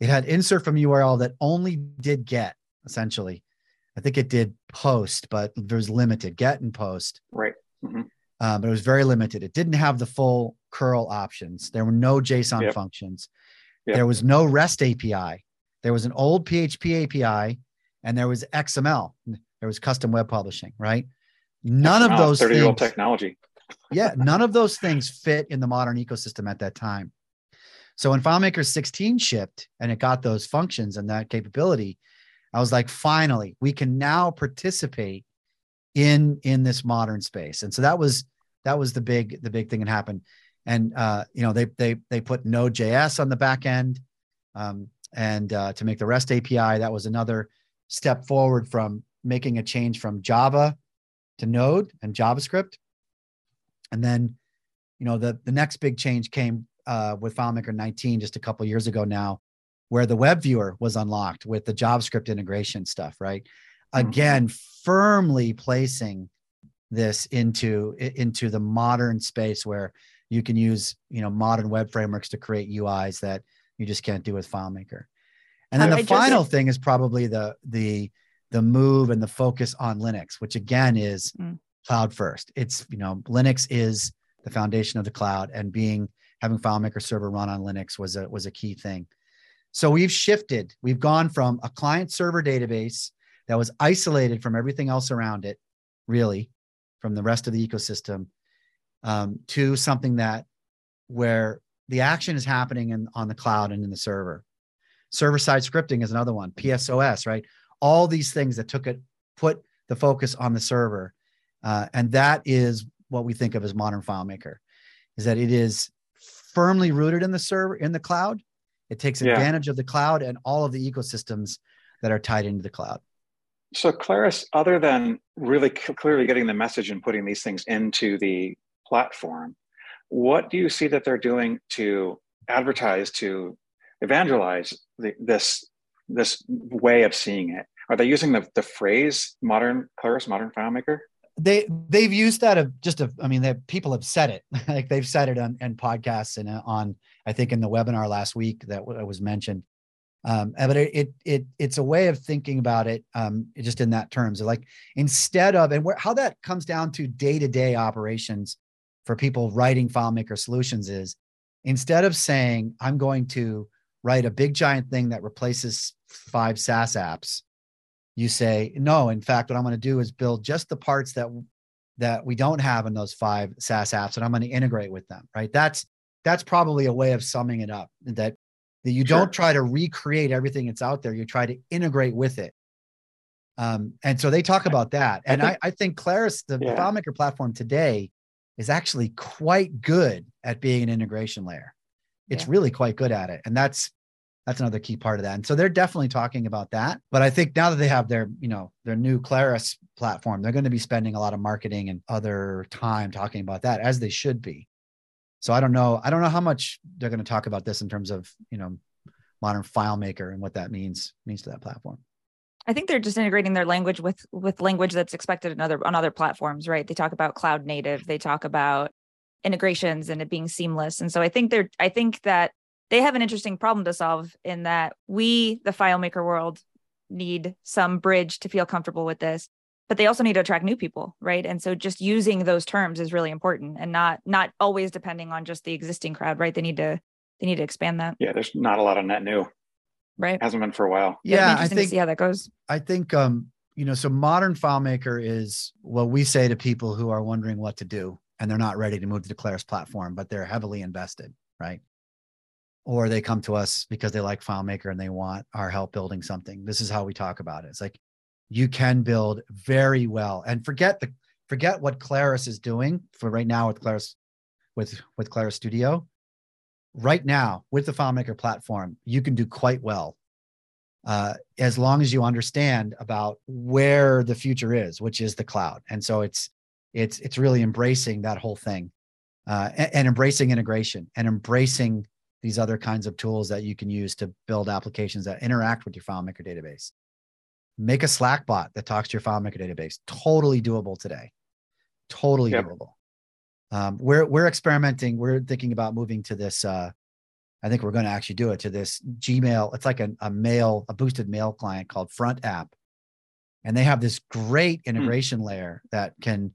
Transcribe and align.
It 0.01 0.09
had 0.09 0.25
insert 0.27 0.65
from 0.65 0.77
URL 0.77 1.19
that 1.21 1.33
only 1.41 1.77
did 1.77 2.25
get, 2.25 2.57
essentially. 2.87 3.43
I 3.97 4.01
think 4.01 4.17
it 4.17 4.29
did 4.29 4.55
post, 4.73 5.29
but 5.29 5.53
there 5.57 5.77
was 5.77 5.91
limited 5.91 6.37
get 6.37 6.61
and 6.61 6.73
post. 6.73 7.21
Right. 7.33 7.55
Mm-hmm 7.85 8.03
uh, 8.41 8.59
but 8.59 8.69
it 8.69 8.71
was 8.71 8.81
very 8.81 9.05
limited. 9.05 9.43
It 9.43 9.53
didn't 9.53 9.75
have 9.75 9.99
the 9.99 10.07
full 10.07 10.57
curl 10.71 11.09
options. 11.11 11.71
There 11.71 11.85
were 11.85 11.93
no 11.93 12.21
JSON 12.21 12.63
yep. 12.63 12.75
functions. 12.75 13.29
There 13.95 14.07
was 14.07 14.23
no 14.23 14.45
REST 14.45 14.83
API. 14.83 15.45
There 15.83 15.93
was 15.93 16.05
an 16.05 16.13
old 16.13 16.47
PHP 16.47 17.05
API, 17.05 17.59
and 18.05 18.17
there 18.17 18.29
was 18.29 18.45
XML. 18.53 19.13
There 19.27 19.67
was 19.67 19.79
custom 19.79 20.13
web 20.13 20.29
publishing. 20.29 20.73
Right. 20.79 21.07
None 21.65 22.03
XML, 22.03 22.13
of 22.13 22.19
those 22.19 22.39
thirty 22.41 22.57
year 22.57 22.65
old 22.65 22.79
technology. 22.79 23.39
yeah, 23.93 24.15
none 24.17 24.43
of 24.43 24.53
those 24.53 24.79
things 24.79 25.11
fit 25.11 25.47
in 25.51 25.61
the 25.61 25.67
modern 25.67 25.97
ecosystem 25.97 26.49
at 26.49 26.59
that 26.61 26.75
time. 26.75 27.13
So 27.97 28.11
when 28.11 28.23
FileMaker 28.23 28.65
16 28.65 29.19
shipped 29.19 29.69
and 29.81 29.91
it 29.91 29.99
got 29.99 30.23
those 30.23 30.47
functions 30.47 30.97
and 30.97 31.11
that 31.11 31.29
capability, 31.29 31.99
I 32.55 32.61
was 32.61 32.71
like, 32.71 32.89
finally, 32.89 33.57
we 33.61 33.73
can 33.73 33.99
now 33.99 34.31
participate 34.31 35.25
in 35.95 36.39
in 36.45 36.63
this 36.63 36.85
modern 36.85 37.21
space 37.21 37.63
and 37.63 37.73
so 37.75 37.83
that 37.83 37.99
was 37.99 38.25
that 38.65 38.79
was 38.79 38.93
the 38.93 39.01
big 39.01 39.43
the 39.43 39.51
big 39.51 39.71
thing 39.71 39.81
that 39.81 39.89
happened 39.89 40.21
and 40.69 40.93
uh, 40.95 41.25
you 41.33 41.43
know 41.43 41.53
they 41.53 41.65
they 41.79 41.97
they 42.11 42.21
put 42.21 42.45
node.js 42.45 43.19
on 43.19 43.29
the 43.29 43.37
back 43.37 43.67
end 43.67 44.01
um, 44.55 44.87
and 45.15 45.53
uh, 45.53 45.73
to 45.73 45.85
make 45.85 45.99
the 45.99 46.07
rest 46.07 46.31
api 46.31 46.55
that 46.55 46.93
was 46.93 47.07
another 47.07 47.49
step 47.89 48.27
forward 48.27 48.69
from 48.69 49.03
making 49.25 49.59
a 49.59 49.63
change 49.63 49.99
from 49.99 50.23
java 50.23 50.77
to 51.39 51.47
node 51.47 51.91
and 52.03 52.15
javascript 52.15 52.75
and 53.91 54.05
then 54.05 54.35
you 55.01 55.07
know 55.07 55.19
the 55.19 55.39
the 55.45 55.53
next 55.53 55.79
big 55.79 55.97
change 55.97 56.31
came 56.31 56.67
uh, 56.87 57.17
with 57.19 57.35
filemaker 57.35 57.75
19 57.75 58.21
just 58.21 58.37
a 58.37 58.41
couple 58.41 58.65
years 58.65 58.87
ago 58.87 59.05
now 59.05 59.41
where 59.89 60.07
the 60.07 60.17
web 60.17 60.43
viewer 60.43 60.77
was 60.79 60.97
unlocked 60.97 61.47
with 61.47 61.65
the 61.65 61.75
javascript 61.75 62.29
integration 62.29 62.87
stuff 62.87 63.17
right 63.21 63.47
Mm-hmm. 63.95 64.09
again 64.09 64.49
firmly 64.85 65.55
placing 65.55 66.29
this 66.91 67.25
into 67.27 67.95
into 67.99 68.51
the 68.51 68.61
modern 68.61 69.19
space 69.19 69.65
where 69.65 69.95
you 70.31 70.43
can 70.43 70.57
use 70.57 70.97
you 71.11 71.23
know 71.23 71.31
modern 71.31 71.69
web 71.71 71.91
frameworks 71.91 72.29
to 72.31 72.37
create 72.37 72.71
uis 72.71 73.21
that 73.21 73.43
you 73.77 73.87
just 73.87 74.03
can't 74.03 74.25
do 74.25 74.35
with 74.35 74.51
filemaker. 74.51 75.05
And 75.71 75.83
then 75.83 75.91
the 75.91 75.99
I 75.99 76.03
final 76.03 76.41
just, 76.41 76.51
thing 76.51 76.69
is 76.69 76.79
probably 76.79 77.27
the 77.27 77.57
the 77.65 78.11
the 78.51 78.63
move 78.63 79.11
and 79.11 79.23
the 79.23 79.29
focus 79.29 79.75
on 79.79 80.01
linux 80.01 80.41
which 80.41 80.57
again 80.57 80.97
is 80.97 81.33
mm. 81.33 81.59
cloud 81.87 82.15
first. 82.15 82.53
It's 82.57 82.87
you 82.91 82.99
know 82.99 83.23
linux 83.29 83.67
is 83.71 84.13
the 84.45 84.51
foundation 84.51 84.99
of 84.99 85.05
the 85.05 85.11
cloud 85.11 85.51
and 85.53 85.73
being 85.73 86.09
having 86.41 86.59
filemaker 86.59 87.03
server 87.03 87.31
run 87.31 87.49
on 87.49 87.61
linux 87.61 87.99
was 87.99 88.17
a 88.17 88.29
was 88.29 88.47
a 88.47 88.51
key 88.51 88.75
thing. 88.75 89.07
So 89.73 89.91
we've 89.91 90.13
shifted. 90.13 90.75
We've 90.83 90.99
gone 90.99 91.29
from 91.29 91.61
a 91.63 91.69
client 91.69 92.11
server 92.11 92.43
database 92.43 93.11
that 93.49 93.59
was 93.59 93.71
isolated 93.81 94.43
from 94.43 94.57
everything 94.57 94.89
else 94.89 95.11
around 95.11 95.45
it, 95.45 95.59
really, 96.07 96.51
from 97.01 97.15
the 97.15 97.23
rest 97.23 97.47
of 97.47 97.53
the 97.53 97.67
ecosystem, 97.67 98.27
um, 99.03 99.41
to 99.49 99.77
something 99.77 100.17
that 100.17 100.45
where 101.07 101.61
the 101.89 102.01
action 102.01 102.37
is 102.37 102.45
happening 102.45 102.91
in, 102.91 103.09
on 103.15 103.29
the 103.29 103.35
cloud 103.35 103.73
and 103.73 103.83
in 103.83 103.91
the 103.91 103.97
server. 103.97 104.45
Server 105.11 105.39
side 105.39 105.63
scripting 105.63 106.03
is 106.03 106.11
another 106.11 106.35
one, 106.35 106.51
PSOS, 106.51 107.27
right? 107.27 107.45
All 107.81 108.07
these 108.07 108.33
things 108.33 108.57
that 108.57 108.69
took 108.69 108.87
it, 108.87 109.01
put 109.37 109.63
the 109.89 109.97
focus 109.97 110.35
on 110.35 110.53
the 110.53 110.61
server 110.61 111.15
uh, 111.63 111.87
and 111.93 112.13
that 112.13 112.43
is 112.45 112.87
what 113.09 113.25
we 113.25 113.33
think 113.33 113.55
of 113.55 113.65
as 113.65 113.75
modern 113.75 114.03
FileMaker, 114.03 114.57
is 115.17 115.25
that 115.25 115.39
it 115.39 115.51
is 115.51 115.91
firmly 116.53 116.93
rooted 116.93 117.23
in 117.23 117.31
the 117.31 117.39
server 117.39 117.77
in 117.77 117.93
the 117.93 118.01
cloud. 118.01 118.43
It 118.91 118.99
takes 118.99 119.21
Yeah. 119.21 119.33
advantage 119.33 119.69
of 119.69 119.77
the 119.77 119.85
cloud 119.85 120.23
and 120.23 120.39
all 120.45 120.65
of 120.65 120.73
the 120.73 120.91
ecosystems 120.91 121.59
that 122.03 122.13
are 122.13 122.19
tied 122.19 122.47
into 122.47 122.63
the 122.63 122.71
cloud. 122.71 123.01
So, 123.75 123.93
Claris, 123.93 124.47
other 124.53 124.79
than 124.79 125.21
really 125.37 125.69
clearly 125.69 126.27
getting 126.27 126.47
the 126.47 126.55
message 126.55 126.91
and 126.91 127.03
putting 127.03 127.25
these 127.25 127.43
things 127.43 127.65
into 127.67 128.19
the 128.19 128.57
platform, 128.89 129.57
what 130.09 130.51
do 130.51 130.57
you 130.57 130.69
see 130.69 130.89
that 130.89 131.05
they're 131.05 131.19
doing 131.19 131.59
to 131.71 132.19
advertise, 132.49 133.11
to 133.13 133.57
evangelize 134.01 134.73
the, 134.99 135.15
this 135.21 135.67
this 136.09 136.43
way 136.49 137.03
of 137.03 137.15
seeing 137.15 137.51
it? 137.51 137.67
Are 137.91 137.97
they 137.97 138.07
using 138.07 138.33
the, 138.33 138.47
the 138.55 138.63
phrase 138.63 139.37
"modern 139.43 139.89
Claris, 140.01 140.27
modern 140.27 140.51
FileMaker"? 140.51 140.99
they 141.39 141.67
they've 141.89 142.13
used 142.13 142.41
that 142.41 142.59
of 142.59 142.81
just 142.81 143.01
a 143.01 143.11
i 143.23 143.29
mean 143.29 143.43
that 143.43 143.67
people 143.67 143.93
have 143.93 144.05
said 144.05 144.31
it 144.31 144.43
like 144.69 144.89
they've 144.89 145.07
said 145.07 145.29
it 145.29 145.39
on, 145.39 145.57
podcasts 145.77 146.37
and 146.37 146.49
uh, 146.49 146.61
on 146.67 146.97
i 147.27 147.33
think 147.33 147.53
in 147.53 147.61
the 147.61 147.69
webinar 147.69 148.09
last 148.09 148.35
week 148.35 148.65
that 148.67 148.85
was 148.85 149.21
mentioned 149.21 149.63
um 150.25 150.53
but 150.59 150.77
it, 150.77 150.91
it 150.95 151.13
it 151.25 151.47
it's 151.59 151.79
a 151.79 151.83
way 151.83 152.09
of 152.09 152.19
thinking 152.19 152.59
about 152.59 152.87
it 152.87 153.05
um 153.15 153.47
just 153.57 153.81
in 153.81 153.91
that 153.91 154.11
terms 154.11 154.41
like 154.41 154.65
instead 154.97 155.55
of 155.55 155.71
and 155.71 155.85
where 155.85 155.97
how 155.97 156.13
that 156.13 156.37
comes 156.43 156.65
down 156.65 156.91
to 156.91 157.07
day-to-day 157.07 157.77
operations 157.77 158.57
for 159.09 159.17
people 159.17 159.51
writing 159.53 159.89
FileMaker 159.89 160.39
solutions 160.39 160.91
is 160.91 161.17
instead 161.65 162.05
of 162.05 162.15
saying 162.15 162.75
i'm 162.81 162.99
going 162.99 163.25
to 163.27 163.67
write 164.05 164.27
a 164.27 164.31
big 164.31 164.53
giant 164.53 164.87
thing 164.91 165.09
that 165.09 165.23
replaces 165.23 165.95
five 166.09 166.61
SaaS 166.61 166.93
apps 166.93 167.41
you 168.17 168.29
say 168.29 168.71
no 168.77 169.09
in 169.09 169.23
fact 169.23 169.49
what 169.49 169.57
i'm 169.57 169.63
going 169.63 169.73
to 169.73 169.79
do 169.81 169.99
is 170.01 170.13
build 170.13 170.45
just 170.45 170.69
the 170.69 170.77
parts 170.77 171.15
that 171.15 171.27
that 171.97 172.25
we 172.25 172.35
don't 172.35 172.61
have 172.61 172.85
in 172.87 172.93
those 172.95 173.15
five 173.15 173.53
SaaS 173.59 173.91
apps 173.93 174.17
and 174.17 174.25
I'm 174.25 174.31
going 174.31 174.43
to 174.43 174.47
integrate 174.47 174.93
with 174.93 175.09
them, 175.09 175.27
right? 175.35 175.53
That's 175.53 175.85
that's 176.23 176.45
probably 176.45 176.87
a 176.87 176.93
way 176.93 177.11
of 177.13 177.25
summing 177.25 177.61
it 177.63 177.71
up 177.71 177.89
that 178.05 178.35
that 178.85 178.93
you 178.93 179.05
Sure. 179.05 179.19
don't 179.19 179.33
try 179.33 179.53
to 179.53 179.63
recreate 179.63 180.31
everything 180.31 180.67
that's 180.67 180.81
out 180.83 181.03
there, 181.03 181.13
you 181.13 181.25
try 181.25 181.45
to 181.47 181.57
integrate 181.71 182.15
with 182.15 182.39
it. 182.39 182.55
Um, 183.57 183.95
and 184.05 184.21
so 184.21 184.31
they 184.31 184.43
talk 184.43 184.67
about 184.67 184.93
that. 184.93 185.23
I 185.27 185.33
And 185.33 185.41
think- 185.43 185.59
I, 185.65 185.67
I 185.69 185.71
think 185.73 185.97
Claris, 185.97 186.43
the 186.45 186.59
Yeah. 186.63 186.77
FileMaker 186.77 187.17
platform 187.17 187.53
today, 187.53 188.11
is 188.59 188.69
actually 188.69 189.11
quite 189.11 189.81
good 189.81 190.27
at 190.45 190.61
being 190.61 190.83
an 190.83 190.89
integration 190.89 191.45
layer. 191.45 191.75
It's 192.29 192.45
Yeah. 192.45 192.51
really 192.51 192.71
quite 192.71 192.97
good 192.97 193.13
at 193.13 193.31
it. 193.31 193.41
And 193.47 193.57
that's 193.57 193.91
that's 194.47 194.61
another 194.61 194.79
key 194.79 194.97
part 194.97 195.21
of 195.21 195.25
that. 195.25 195.35
And 195.35 195.47
so 195.47 195.55
they're 195.55 195.69
definitely 195.69 196.09
talking 196.09 196.47
about 196.47 196.71
that. 196.71 197.03
But 197.11 197.21
I 197.21 197.29
think 197.29 197.55
now 197.55 197.69
that 197.69 197.77
they 197.77 197.89
have 197.89 198.09
their, 198.09 198.31
you 198.41 198.49
know, 198.49 198.73
their 198.87 198.97
new 198.97 199.21
Claris 199.21 199.77
platform, 199.95 200.41
they're 200.41 200.53
going 200.53 200.65
to 200.65 200.71
be 200.71 200.79
spending 200.79 201.15
a 201.15 201.21
lot 201.21 201.35
of 201.35 201.41
marketing 201.41 201.91
and 201.91 202.01
other 202.09 202.67
time 202.71 203.11
talking 203.11 203.43
about 203.43 203.61
that 203.63 203.81
as 203.81 204.01
they 204.01 204.09
should 204.09 204.41
be. 204.41 204.67
So 205.41 205.53
I 205.53 205.61
don't 205.61 205.73
know. 205.73 206.01
I 206.03 206.09
don't 206.09 206.23
know 206.23 206.31
how 206.31 206.41
much 206.41 206.81
they're 206.97 207.11
going 207.11 207.19
to 207.19 207.29
talk 207.29 207.47
about 207.47 207.67
this 207.67 207.83
in 207.83 207.91
terms 207.91 208.11
of, 208.11 208.27
you 208.51 208.57
know, 208.57 208.79
modern 209.43 209.65
FileMaker 209.65 210.33
and 210.33 210.41
what 210.41 210.55
that 210.55 210.71
means 210.71 211.13
means 211.27 211.43
to 211.43 211.51
that 211.51 211.61
platform. 211.61 211.99
I 212.69 212.75
think 212.75 212.87
they're 212.87 212.99
just 212.99 213.17
integrating 213.17 213.55
their 213.55 213.65
language 213.65 213.99
with 213.99 214.25
with 214.31 214.61
language 214.61 214.93
that's 214.93 215.15
expected 215.15 215.59
other 215.59 215.85
on 215.87 215.95
other 215.95 216.11
platforms, 216.11 216.69
right? 216.69 216.87
They 216.87 216.95
talk 216.95 217.13
about 217.13 217.35
cloud 217.35 217.65
native, 217.65 218.07
they 218.07 218.19
talk 218.19 218.45
about 218.45 218.93
integrations 219.43 220.11
and 220.11 220.21
it 220.21 220.29
being 220.29 220.49
seamless. 220.49 221.01
And 221.01 221.11
so 221.11 221.23
I 221.23 221.31
think 221.31 221.51
they're 221.51 221.71
I 221.81 221.89
think 221.89 222.21
that 222.23 222.53
they 222.91 223.01
have 223.01 223.15
an 223.15 223.23
interesting 223.23 223.57
problem 223.57 223.87
to 223.87 223.95
solve 223.95 224.37
in 224.45 224.65
that 224.65 224.93
we, 225.07 225.61
the 225.65 225.71
FileMaker 225.71 226.25
world, 226.25 226.59
need 227.09 227.55
some 227.63 227.99
bridge 227.99 228.39
to 228.41 228.51
feel 228.51 228.67
comfortable 228.67 229.07
with 229.07 229.19
this. 229.19 229.49
But 229.89 229.97
they 229.97 230.07
also 230.07 230.23
need 230.23 230.35
to 230.35 230.41
attract 230.41 230.65
new 230.65 230.77
people, 230.77 231.17
right? 231.21 231.47
And 231.47 231.63
so 231.63 231.75
just 231.75 232.03
using 232.03 232.45
those 232.45 232.67
terms 232.67 233.01
is 233.01 233.15
really 233.15 233.31
important 233.31 233.79
and 233.81 233.93
not 233.93 234.21
not 234.27 234.51
always 234.61 234.91
depending 234.91 235.33
on 235.33 235.47
just 235.47 235.65
the 235.65 235.73
existing 235.73 236.13
crowd, 236.13 236.39
right? 236.39 236.55
They 236.55 236.61
need 236.61 236.77
to 236.77 237.01
they 237.41 237.47
need 237.47 237.57
to 237.57 237.63
expand 237.63 238.01
that, 238.01 238.17
Yeah, 238.19 238.33
there's 238.35 238.55
not 238.55 238.79
a 238.79 238.83
lot 238.83 238.99
of 238.99 239.07
net 239.07 239.23
new. 239.23 239.47
Right? 240.19 240.43
Hasn't 240.43 240.61
been 240.61 240.73
for 240.73 240.87
a 240.87 240.91
while. 240.91 241.21
It'll 241.25 241.37
Yeah, 241.37 241.57
I 241.59 241.69
think 241.69 241.81
to 241.83 241.87
see 241.89 241.97
how 241.97 242.07
that 242.07 242.19
goes. 242.19 242.51
I 242.69 242.79
think 242.79 243.15
um, 243.15 243.51
you 243.79 243.85
know, 243.85 243.95
so 243.95 244.09
modern 244.09 244.55
FileMaker 244.55 245.25
is 245.25 245.73
what 245.83 246.11
we 246.11 246.25
say 246.25 246.49
to 246.49 246.57
people 246.57 246.97
who 246.97 247.11
are 247.11 247.23
wondering 247.23 247.59
what 247.59 247.77
to 247.77 247.85
do 247.85 248.19
and 248.41 248.51
they're 248.51 248.59
not 248.59 248.77
ready 248.77 248.99
to 248.99 249.07
move 249.07 249.23
to 249.23 249.29
the 249.29 249.37
Claris 249.37 249.63
platform, 249.63 250.17
but 250.17 250.29
they're 250.29 250.45
heavily 250.45 250.83
invested, 250.83 251.33
right? 251.61 251.81
Or 252.85 253.09
they 253.09 253.21
come 253.21 253.41
to 253.43 253.55
us 253.55 253.87
because 253.89 254.11
they 254.11 254.21
like 254.21 254.43
FileMaker 254.43 254.91
and 254.91 254.99
they 254.99 255.11
want 255.11 255.47
our 255.55 255.71
help 255.71 255.93
building 255.93 256.23
something. 256.23 256.65
This 256.65 256.81
is 256.81 256.91
how 256.91 257.05
we 257.05 257.15
talk 257.15 257.39
about 257.39 257.65
it. 257.65 257.69
It's 257.69 257.81
like 257.81 257.99
you 258.49 258.67
can 258.67 259.03
build 259.03 259.43
very 259.51 260.09
well 260.09 260.43
and 260.47 260.65
forget 260.65 260.99
the 260.99 261.13
forget 261.49 261.81
what 261.81 262.01
Claris 262.01 262.47
is 262.49 262.59
doing 262.59 263.01
for 263.13 263.31
right 263.31 263.47
now 263.47 263.69
with 263.69 263.81
Claris 263.81 264.17
with 264.75 265.01
with 265.17 265.31
Claris 265.31 265.55
Studio. 265.55 266.07
Right 267.01 267.25
now, 267.25 267.65
with 267.71 267.87
the 267.87 267.93
FileMaker 267.93 268.37
platform, 268.37 268.97
you 269.05 269.23
can 269.23 269.35
do 269.35 269.47
quite 269.47 269.81
well 269.83 270.17
uh, 271.07 271.35
as 271.59 271.79
long 271.79 272.03
as 272.03 272.13
you 272.13 272.25
understand 272.25 272.95
about 272.99 273.39
where 273.47 274.25
the 274.25 274.35
future 274.35 274.75
is, 274.75 275.01
which 275.01 275.21
is 275.21 275.35
the 275.35 275.45
cloud. 275.45 275.81
And 275.91 276.05
so 276.05 276.23
it's 276.23 276.51
it's 276.93 277.21
it's 277.21 277.39
really 277.39 277.63
embracing 277.63 278.23
that 278.23 278.39
whole 278.39 278.57
thing, 278.57 278.91
uh, 279.47 279.71
and, 279.77 279.95
and 279.95 280.09
embracing 280.09 280.51
integration 280.51 281.09
and 281.17 281.29
embracing 281.29 282.07
these 282.43 282.59
other 282.59 282.79
kinds 282.79 283.07
of 283.07 283.17
tools 283.17 283.49
that 283.49 283.63
you 283.63 283.77
can 283.77 283.91
use 283.91 284.15
to 284.17 284.33
build 284.47 284.69
applications 284.69 285.25
that 285.25 285.43
interact 285.43 285.85
with 285.85 285.95
your 285.95 286.03
FileMaker 286.03 286.47
database. 286.47 286.93
Make 287.79 288.03
a 288.03 288.09
Slack 288.09 288.45
bot 288.45 288.73
that 288.75 288.87
talks 288.87 289.09
to 289.09 289.15
your 289.15 289.23
FileMaker 289.23 289.61
database. 289.61 289.99
Totally 290.07 290.61
doable 290.61 290.99
today. 290.99 291.31
Totally 292.09 292.51
Yep. 292.51 292.65
doable. 292.65 292.91
Um, 293.71 293.99
we're 294.01 294.25
we're 294.25 294.47
experimenting. 294.47 295.19
We're 295.19 295.41
thinking 295.41 295.73
about 295.73 295.95
moving 295.95 296.23
to 296.25 296.35
this. 296.35 296.65
Uh, 296.65 296.91
I 297.63 297.69
think 297.69 297.83
we're 297.83 297.91
going 297.91 298.05
to 298.05 298.11
actually 298.11 298.37
do 298.37 298.51
it 298.53 298.61
to 298.61 298.71
this 298.71 299.01
Gmail. 299.19 299.75
It's 299.75 299.85
like 299.85 300.01
a, 300.01 300.11
a 300.21 300.31
mail, 300.31 300.85
a 300.89 300.95
boosted 300.95 301.29
mail 301.29 301.53
client 301.53 301.89
called 301.89 302.11
Front 302.13 302.45
App, 302.45 302.69
and 303.65 303.77
they 303.77 303.85
have 303.85 304.01
this 304.01 304.21
great 304.31 304.83
integration 304.87 305.41
layer 305.41 305.83
that 305.91 306.15
can, 306.23 306.55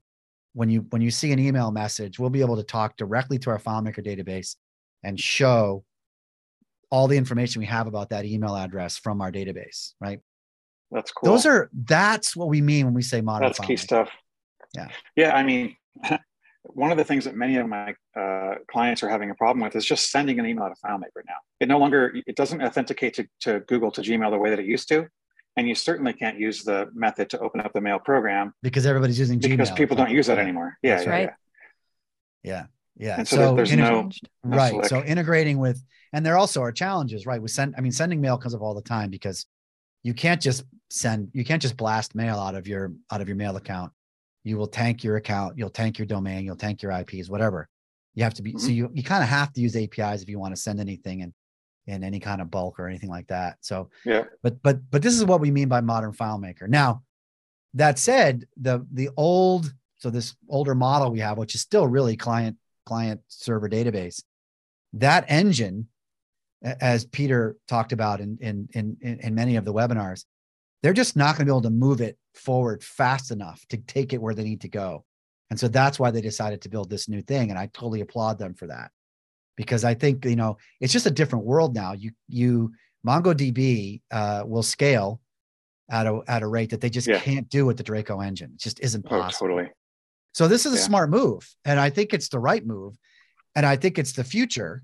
when 0.54 0.70
you 0.70 0.86
when 0.90 1.02
you 1.02 1.10
see 1.10 1.30
an 1.32 1.38
email 1.38 1.70
message, 1.70 2.18
we'll 2.18 2.30
be 2.30 2.40
able 2.40 2.56
to 2.56 2.62
talk 2.62 2.96
directly 2.96 3.38
to 3.40 3.50
our 3.50 3.58
FileMaker 3.58 4.04
database 4.04 4.56
and 5.02 5.20
show 5.20 5.84
all 6.90 7.06
the 7.06 7.16
information 7.16 7.60
we 7.60 7.66
have 7.66 7.86
about 7.86 8.10
that 8.10 8.24
email 8.24 8.56
address 8.56 8.96
from 8.96 9.20
our 9.20 9.30
database. 9.30 9.92
Right? 10.00 10.20
That's 10.90 11.12
cool. 11.12 11.30
Those 11.30 11.46
are 11.46 11.70
that's 11.72 12.34
what 12.34 12.48
we 12.48 12.60
mean 12.60 12.86
when 12.86 12.94
we 12.94 13.02
say 13.02 13.20
modern. 13.20 13.48
That's 13.48 13.58
key 13.58 13.76
stuff. 13.76 14.10
Yeah. 14.74 14.88
Yeah. 15.16 15.36
I 15.36 15.42
mean, 15.42 15.76
one 16.64 16.90
of 16.90 16.96
the 16.96 17.04
things 17.04 17.24
that 17.26 17.36
many 17.36 17.56
of 17.56 17.68
my 17.68 17.94
uh, 18.18 18.54
clients 18.70 19.02
are 19.02 19.08
having 19.08 19.30
a 19.30 19.34
problem 19.34 19.62
with 19.64 19.76
is 19.76 19.84
just 19.84 20.10
sending 20.10 20.38
an 20.38 20.46
email 20.46 20.66
to 20.68 20.74
FileMaker 20.84 21.22
now. 21.26 21.34
It 21.60 21.68
no 21.68 21.78
longer, 21.78 22.14
it 22.26 22.36
doesn't 22.36 22.62
authenticate 22.62 23.14
to, 23.14 23.26
to 23.40 23.60
Google 23.60 23.90
to 23.92 24.00
Gmail 24.00 24.30
the 24.30 24.38
way 24.38 24.50
that 24.50 24.58
it 24.58 24.64
used 24.66 24.88
to. 24.88 25.06
And 25.56 25.68
you 25.68 25.74
certainly 25.74 26.12
can't 26.14 26.38
use 26.38 26.64
the 26.64 26.88
method 26.94 27.30
to 27.30 27.38
open 27.38 27.60
up 27.60 27.72
the 27.74 27.80
mail 27.80 27.98
program 27.98 28.54
because 28.62 28.86
everybody's 28.86 29.18
using 29.18 29.38
because 29.38 29.50
Gmail. 29.52 29.58
Because 29.58 29.70
people 29.70 29.96
don't 29.96 30.10
use 30.10 30.26
that 30.26 30.38
anymore. 30.38 30.76
Yeah. 30.82 30.94
That's 30.96 31.06
Yeah. 31.06 31.12
right. 31.12 31.30
yeah. 32.42 32.52
Yeah. 32.52 32.66
Yeah. 32.96 33.18
And 33.18 33.28
so 33.28 33.36
there- 33.36 33.54
there's 33.56 33.72
no- 33.76 34.02
no 34.44 34.56
right 34.56 34.70
slick. 34.72 34.86
so 34.86 35.02
integrating 35.04 35.58
with 35.58 35.82
and 36.12 36.24
there 36.24 36.36
also 36.38 36.62
are 36.62 36.70
challenges 36.72 37.26
right 37.26 37.42
with 37.42 37.50
send 37.50 37.74
i 37.76 37.80
mean 37.80 37.90
sending 37.92 38.20
mail 38.20 38.38
comes 38.38 38.54
up 38.54 38.60
all 38.60 38.74
the 38.74 38.82
time 38.82 39.10
because 39.10 39.46
you 40.04 40.14
can't 40.14 40.40
just 40.40 40.62
send 40.90 41.28
you 41.32 41.44
can't 41.44 41.60
just 41.62 41.76
blast 41.76 42.14
mail 42.14 42.36
out 42.36 42.54
of 42.54 42.68
your 42.68 42.92
out 43.10 43.20
of 43.20 43.26
your 43.28 43.36
mail 43.36 43.56
account 43.56 43.90
you 44.44 44.56
will 44.58 44.66
tank 44.68 45.02
your 45.02 45.16
account 45.16 45.58
you'll 45.58 45.70
tank 45.70 45.98
your 45.98 46.06
domain 46.06 46.44
you'll 46.44 46.54
tank 46.56 46.82
your 46.82 46.92
ips 46.92 47.28
whatever 47.28 47.68
you 48.14 48.22
have 48.22 48.34
to 48.34 48.42
be 48.42 48.52
so 48.58 48.68
Mhm. 48.68 48.74
you, 48.76 48.90
you 48.94 49.02
kind 49.02 49.22
of 49.22 49.28
have 49.28 49.52
to 49.54 49.60
use 49.60 49.74
apis 49.74 50.22
if 50.22 50.28
you 50.28 50.38
want 50.38 50.54
to 50.54 50.60
send 50.60 50.78
anything 50.80 51.20
in 51.20 51.34
in 51.86 52.02
any 52.04 52.18
kind 52.20 52.40
of 52.40 52.50
bulk 52.50 52.78
or 52.78 52.86
anything 52.88 53.10
like 53.10 53.26
that 53.26 53.58
so 53.60 53.90
Yeah. 54.04 54.24
but 54.42 54.62
but 54.62 54.78
but 54.90 55.02
this 55.02 55.14
is 55.14 55.24
what 55.24 55.40
we 55.40 55.50
mean 55.50 55.68
by 55.68 55.80
modern 55.80 56.12
FileMaker. 56.12 56.68
Now, 56.68 57.02
that 57.74 57.98
said, 57.98 58.44
the 58.56 58.86
the 58.92 59.10
old 59.16 59.72
so 59.98 60.08
this 60.10 60.36
older 60.48 60.74
model 60.74 61.10
we 61.10 61.20
have, 61.20 61.38
which 61.38 61.54
is 61.54 61.60
still 61.60 61.86
really 61.88 62.16
client 62.16 62.56
client 62.86 63.20
server 63.28 63.68
database, 63.68 64.22
that 64.94 65.24
engine, 65.28 65.88
as 66.62 67.04
Peter 67.04 67.56
talked 67.68 67.92
about 67.92 68.20
in 68.20 68.38
in 68.40 68.68
in 68.72 69.18
in 69.22 69.34
many 69.34 69.56
of 69.56 69.64
the 69.64 69.72
webinars, 69.74 70.24
they're 70.82 70.92
just 70.92 71.16
not 71.16 71.36
going 71.36 71.46
to 71.46 71.50
be 71.50 71.50
able 71.52 71.62
to 71.62 71.70
move 71.70 72.00
it 72.00 72.16
forward 72.34 72.82
fast 72.82 73.30
enough 73.30 73.64
to 73.68 73.76
take 73.76 74.12
it 74.12 74.20
where 74.20 74.34
they 74.34 74.44
need 74.44 74.60
to 74.62 74.68
go. 74.68 75.04
And 75.50 75.58
so 75.60 75.68
that's 75.68 75.98
why 75.98 76.10
they 76.10 76.20
decided 76.20 76.62
to 76.62 76.68
build 76.68 76.90
this 76.90 77.08
new 77.08 77.22
thing. 77.22 77.50
And 77.50 77.58
I 77.58 77.66
totally 77.66 78.00
applaud 78.00 78.38
them 78.38 78.54
for 78.54 78.66
that. 78.66 78.90
Because 79.56 79.84
I 79.84 79.94
think, 79.94 80.24
you 80.24 80.36
know, 80.36 80.56
it's 80.80 80.92
just 80.92 81.06
a 81.06 81.10
different 81.10 81.44
world 81.44 81.74
now. 81.74 81.92
You 81.92 82.10
you 82.28 82.72
MongoDB 83.06 84.00
uh, 84.10 84.42
will 84.46 84.62
scale 84.62 85.20
at 85.90 86.06
a 86.06 86.22
at 86.26 86.42
a 86.42 86.46
rate 86.46 86.70
that 86.70 86.80
they 86.80 86.90
just 86.90 87.06
Yeah. 87.06 87.20
can't 87.20 87.48
do 87.48 87.66
with 87.66 87.76
the 87.76 87.82
Draco 87.82 88.20
engine. 88.20 88.52
It 88.54 88.60
just 88.60 88.80
isn't 88.80 89.02
possible. 89.04 89.18
Oh, 89.18 89.24
possible. 89.24 89.48
totally. 89.48 89.70
So 90.32 90.48
this 90.48 90.66
is 90.66 90.72
a 90.72 90.76
Yeah. 90.76 90.82
smart 90.82 91.10
move, 91.10 91.48
and 91.64 91.78
I 91.78 91.90
think 91.90 92.12
it's 92.12 92.28
the 92.28 92.40
right 92.40 92.66
move, 92.66 92.96
and 93.54 93.64
I 93.64 93.76
think 93.76 93.98
it's 93.98 94.12
the 94.12 94.24
future. 94.24 94.82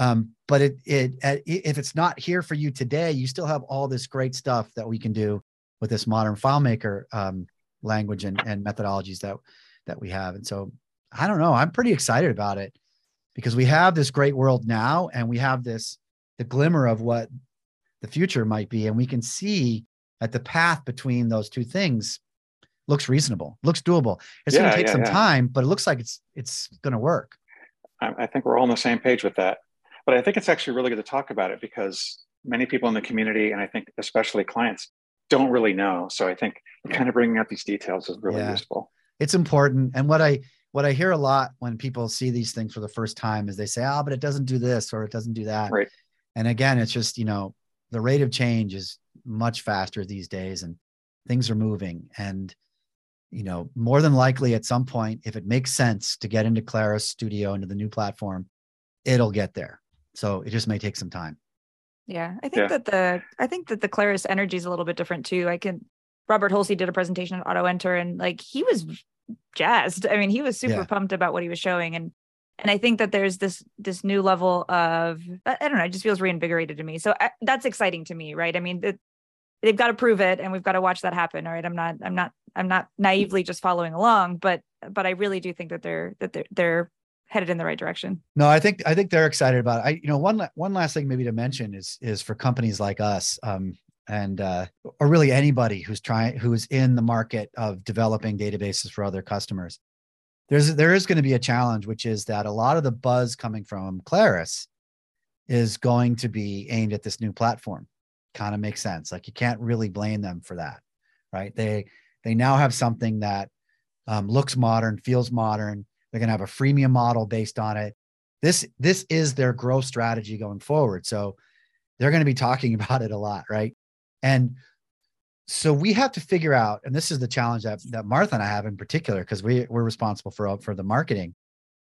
Um, 0.00 0.30
but 0.48 0.62
it 0.62 0.78
it 0.84 1.14
uh, 1.22 1.36
if 1.46 1.78
it's 1.78 1.94
not 1.94 2.18
here 2.18 2.42
for 2.42 2.54
you 2.54 2.70
today, 2.72 3.12
you 3.12 3.26
still 3.28 3.46
have 3.46 3.62
all 3.64 3.86
this 3.86 4.06
great 4.06 4.34
stuff 4.34 4.72
that 4.74 4.88
we 4.88 4.98
can 4.98 5.12
do 5.12 5.42
with 5.80 5.90
this 5.90 6.06
modern 6.06 6.34
FileMaker 6.34 7.04
um, 7.12 7.46
language 7.82 8.24
and, 8.24 8.40
and 8.46 8.64
methodologies 8.64 9.20
that 9.20 9.36
that 9.86 10.00
we 10.00 10.10
have. 10.10 10.34
And 10.34 10.46
so 10.46 10.72
I 11.12 11.26
don't 11.26 11.38
know. 11.38 11.54
I'm 11.54 11.70
pretty 11.70 11.92
excited 11.92 12.30
about 12.30 12.58
it 12.58 12.76
because 13.34 13.56
we 13.56 13.64
have 13.64 13.94
this 13.94 14.10
great 14.10 14.36
world 14.36 14.66
now 14.66 15.08
and 15.12 15.28
we 15.28 15.38
have 15.38 15.64
this 15.64 15.98
the 16.38 16.44
glimmer 16.44 16.86
of 16.86 17.00
what 17.00 17.28
the 18.02 18.08
future 18.08 18.44
might 18.44 18.68
be. 18.68 18.86
And 18.86 18.96
we 18.96 19.06
can 19.06 19.22
see 19.22 19.84
that 20.20 20.32
the 20.32 20.40
path 20.40 20.84
between 20.84 21.28
those 21.28 21.48
two 21.48 21.64
things 21.64 22.20
looks 22.86 23.08
reasonable, 23.08 23.58
looks 23.62 23.80
doable. 23.80 24.20
It's 24.46 24.54
Yeah, 24.54 24.62
going 24.62 24.70
to 24.70 24.76
take 24.76 24.86
yeah, 24.86 24.92
some 24.92 25.02
yeah. 25.02 25.10
time, 25.10 25.48
but 25.48 25.64
it 25.64 25.66
looks 25.66 25.86
like 25.86 26.00
it's 26.00 26.20
it's 26.34 26.68
going 26.82 26.92
to 26.92 26.98
work. 26.98 27.36
I, 28.00 28.12
I 28.18 28.26
think 28.26 28.44
we're 28.44 28.56
all 28.56 28.64
on 28.64 28.70
the 28.70 28.76
same 28.76 28.98
page 28.98 29.24
with 29.24 29.36
that. 29.36 29.58
But 30.06 30.16
I 30.16 30.22
think 30.22 30.36
it's 30.36 30.48
actually 30.48 30.76
really 30.76 30.90
good 30.90 30.96
to 30.96 31.02
talk 31.02 31.30
about 31.30 31.50
it 31.50 31.60
because 31.60 32.18
many 32.44 32.64
people 32.66 32.88
in 32.88 32.94
the 32.94 33.02
community, 33.02 33.52
and 33.52 33.60
I 33.60 33.66
think 33.66 33.92
especially 33.98 34.42
clients, 34.44 34.90
don't 35.30 35.50
really 35.50 35.72
know. 35.72 36.08
So 36.10 36.26
I 36.28 36.34
think 36.34 36.54
kind 36.90 37.08
of 37.08 37.14
bringing 37.14 37.38
out 37.38 37.48
these 37.48 37.64
details 37.64 38.08
is 38.08 38.18
really 38.22 38.40
Yeah. 38.40 38.50
useful. 38.52 38.90
It's 39.20 39.34
important. 39.34 39.92
And 39.94 40.08
what 40.08 40.22
I 40.22 40.40
what 40.72 40.84
I 40.84 40.92
hear 40.92 41.10
a 41.12 41.16
lot 41.16 41.52
when 41.60 41.78
people 41.78 42.08
see 42.10 42.30
these 42.30 42.52
things 42.52 42.74
for 42.74 42.80
the 42.80 42.88
first 42.88 43.16
time 43.16 43.48
is 43.48 43.56
they 43.56 43.66
say, 43.66 43.84
"Oh, 43.84 44.02
but 44.04 44.12
it 44.12 44.20
doesn't 44.20 44.44
do 44.44 44.58
this 44.58 44.92
or 44.92 45.02
it 45.04 45.10
doesn't 45.10 45.32
do 45.32 45.44
that." 45.46 45.72
Right. 45.72 45.88
And 46.36 46.46
again, 46.46 46.78
it's 46.78 46.92
just 46.92 47.18
you 47.18 47.24
know 47.24 47.54
the 47.90 48.00
rate 48.00 48.20
of 48.20 48.30
change 48.30 48.74
is 48.74 48.98
much 49.24 49.62
faster 49.62 50.04
these 50.04 50.28
days, 50.28 50.62
and 50.62 50.76
things 51.26 51.50
are 51.50 51.54
moving. 51.54 52.10
And 52.18 52.54
you 53.30 53.42
know, 53.44 53.70
more 53.74 54.00
than 54.02 54.14
likely, 54.14 54.54
at 54.54 54.64
some 54.64 54.84
point, 54.86 55.22
if 55.24 55.36
it 55.36 55.46
makes 55.46 55.72
sense 55.72 56.16
to 56.18 56.28
get 56.28 56.46
into 56.46 56.62
Claris 56.62 57.06
Studio 57.08 57.54
into 57.54 57.66
the 57.66 57.74
new 57.74 57.88
platform, 57.88 58.48
it'll 59.04 59.30
get 59.32 59.54
there. 59.54 59.80
So 60.14 60.42
it 60.42 60.50
just 60.50 60.68
may 60.68 60.78
take 60.78 60.96
some 60.96 61.10
time. 61.10 61.38
Yeah, 62.08 62.34
I 62.42 62.48
think 62.48 62.56
Yeah. 62.62 62.78
that 62.78 62.84
the 62.86 63.22
I 63.38 63.46
think 63.46 63.68
that 63.68 63.80
the 63.82 63.88
Claris 63.88 64.26
energy 64.28 64.56
is 64.56 64.64
a 64.64 64.70
little 64.70 64.86
bit 64.86 64.96
different 64.96 65.26
too. 65.26 65.46
I 65.48 65.58
can 65.58 65.84
Robert 66.28 66.50
Holsey 66.50 66.76
did 66.76 66.88
a 66.88 66.92
presentation 66.92 67.38
at 67.38 67.46
Auto 67.46 67.64
Enter 67.66 67.94
and 67.94 68.18
like 68.18 68.40
he 68.40 68.62
was 68.64 68.86
jazzed. 69.54 70.06
I 70.06 70.16
mean, 70.16 70.30
he 70.30 70.42
was 70.42 70.58
super 70.58 70.80
Yeah. 70.80 70.84
pumped 70.84 71.12
about 71.12 71.32
what 71.34 71.42
he 71.42 71.48
was 71.48 71.58
showing 71.58 71.94
and 71.94 72.12
and 72.58 72.70
I 72.72 72.78
think 72.78 72.98
that 72.98 73.12
there's 73.12 73.38
this 73.38 73.62
this 73.78 74.02
new 74.02 74.22
level 74.22 74.64
of 74.68 75.20
I, 75.46 75.58
I 75.60 75.68
don't 75.68 75.78
know, 75.78 75.84
it 75.84 75.90
just 75.92 76.02
feels 76.02 76.20
reinvigorated 76.20 76.78
to 76.78 76.82
me. 76.82 76.98
So 76.98 77.14
I, 77.20 77.30
that's 77.42 77.66
exciting 77.66 78.06
to 78.06 78.14
me, 78.14 78.34
right? 78.34 78.56
I 78.56 78.60
mean, 78.60 78.80
the, 78.80 78.98
they've 79.62 79.76
got 79.76 79.88
to 79.88 79.94
prove 79.94 80.20
it 80.20 80.40
and 80.40 80.50
we've 80.50 80.62
got 80.62 80.72
to 80.72 80.80
watch 80.80 81.02
that 81.02 81.14
happen, 81.14 81.46
all 81.46 81.52
right? 81.52 81.64
I'm 81.64 81.76
not 81.76 81.96
I'm 82.02 82.14
not 82.14 82.32
I'm 82.56 82.68
not 82.68 82.88
naively 82.96 83.42
just 83.42 83.60
following 83.62 83.92
along, 83.92 84.38
but 84.38 84.62
but 84.88 85.06
I 85.06 85.10
really 85.10 85.40
do 85.40 85.52
think 85.52 85.70
that 85.70 85.82
they're 85.82 86.14
that 86.20 86.32
they're 86.32 86.46
they're 86.50 86.90
headed 87.28 87.50
in 87.50 87.58
the 87.58 87.64
right 87.64 87.78
direction. 87.78 88.20
No, 88.34 88.48
I 88.48 88.58
think 88.58 88.82
I 88.84 88.94
think 88.94 89.10
they're 89.10 89.26
excited 89.26 89.60
about 89.60 89.80
it. 89.80 89.88
I, 89.88 89.90
you 90.02 90.08
know, 90.08 90.18
one 90.18 90.48
one 90.54 90.74
last 90.74 90.94
thing 90.94 91.06
maybe 91.06 91.24
to 91.24 91.32
mention 91.32 91.74
is 91.74 91.98
is 92.00 92.20
for 92.20 92.34
companies 92.34 92.80
like 92.80 93.00
us, 93.00 93.38
um, 93.42 93.76
and 94.08 94.40
uh, 94.40 94.66
or 94.98 95.06
really 95.06 95.30
anybody 95.30 95.82
who's 95.82 96.00
trying 96.00 96.38
who 96.38 96.52
is 96.52 96.66
in 96.66 96.96
the 96.96 97.02
market 97.02 97.50
of 97.56 97.84
developing 97.84 98.36
databases 98.36 98.90
for 98.90 99.04
other 99.04 99.22
customers. 99.22 99.78
There's 100.48 100.74
there 100.74 100.94
is 100.94 101.06
going 101.06 101.16
to 101.16 101.22
be 101.22 101.34
a 101.34 101.38
challenge, 101.38 101.86
which 101.86 102.06
is 102.06 102.24
that 102.24 102.46
a 102.46 102.50
lot 102.50 102.78
of 102.78 102.82
the 102.82 102.92
buzz 102.92 103.36
coming 103.36 103.64
from 103.64 104.00
Claris 104.04 104.66
is 105.46 105.76
going 105.76 106.16
to 106.16 106.28
be 106.28 106.68
aimed 106.70 106.92
at 106.92 107.02
this 107.02 107.20
new 107.20 107.32
platform. 107.32 107.86
Kind 108.34 108.54
of 108.54 108.60
makes 108.60 108.80
sense. 108.80 109.12
Like 109.12 109.26
you 109.26 109.32
can't 109.32 109.60
really 109.60 109.88
blame 109.88 110.22
them 110.22 110.40
for 110.40 110.56
that, 110.56 110.80
right? 111.32 111.54
They 111.54 111.86
they 112.24 112.34
now 112.34 112.56
have 112.56 112.72
something 112.72 113.20
that 113.20 113.50
um, 114.06 114.28
looks 114.28 114.56
modern, 114.56 114.98
feels 114.98 115.30
modern. 115.30 115.84
They're 116.10 116.20
going 116.20 116.28
to 116.28 116.32
have 116.32 116.40
a 116.40 116.44
freemium 116.44 116.90
model 116.90 117.26
based 117.26 117.58
on 117.58 117.76
it. 117.76 117.94
This 118.42 118.66
this 118.78 119.04
is 119.10 119.34
their 119.34 119.52
growth 119.52 119.84
strategy 119.84 120.38
going 120.38 120.60
forward. 120.60 121.06
So 121.06 121.36
they're 121.98 122.10
going 122.10 122.20
to 122.20 122.26
be 122.26 122.34
talking 122.34 122.74
about 122.80 123.02
it 123.02 123.10
a 123.10 123.18
lot, 123.18 123.44
right? 123.50 123.74
And 124.22 124.56
so 125.46 125.72
we 125.72 125.94
have 125.94 126.12
to 126.12 126.20
figure 126.20 126.52
out, 126.52 126.80
and 126.84 126.94
this 126.94 127.10
is 127.10 127.18
the 127.18 127.28
challenge 127.28 127.64
that 127.64 127.80
that 127.90 128.04
Martha 128.04 128.34
and 128.34 128.42
I 128.42 128.46
have 128.46 128.66
in 128.66 128.76
particular, 128.76 129.20
because 129.20 129.42
we 129.42 129.66
we're 129.68 129.82
responsible 129.82 130.30
for 130.30 130.58
for 130.58 130.74
the 130.74 130.82
marketing, 130.82 131.34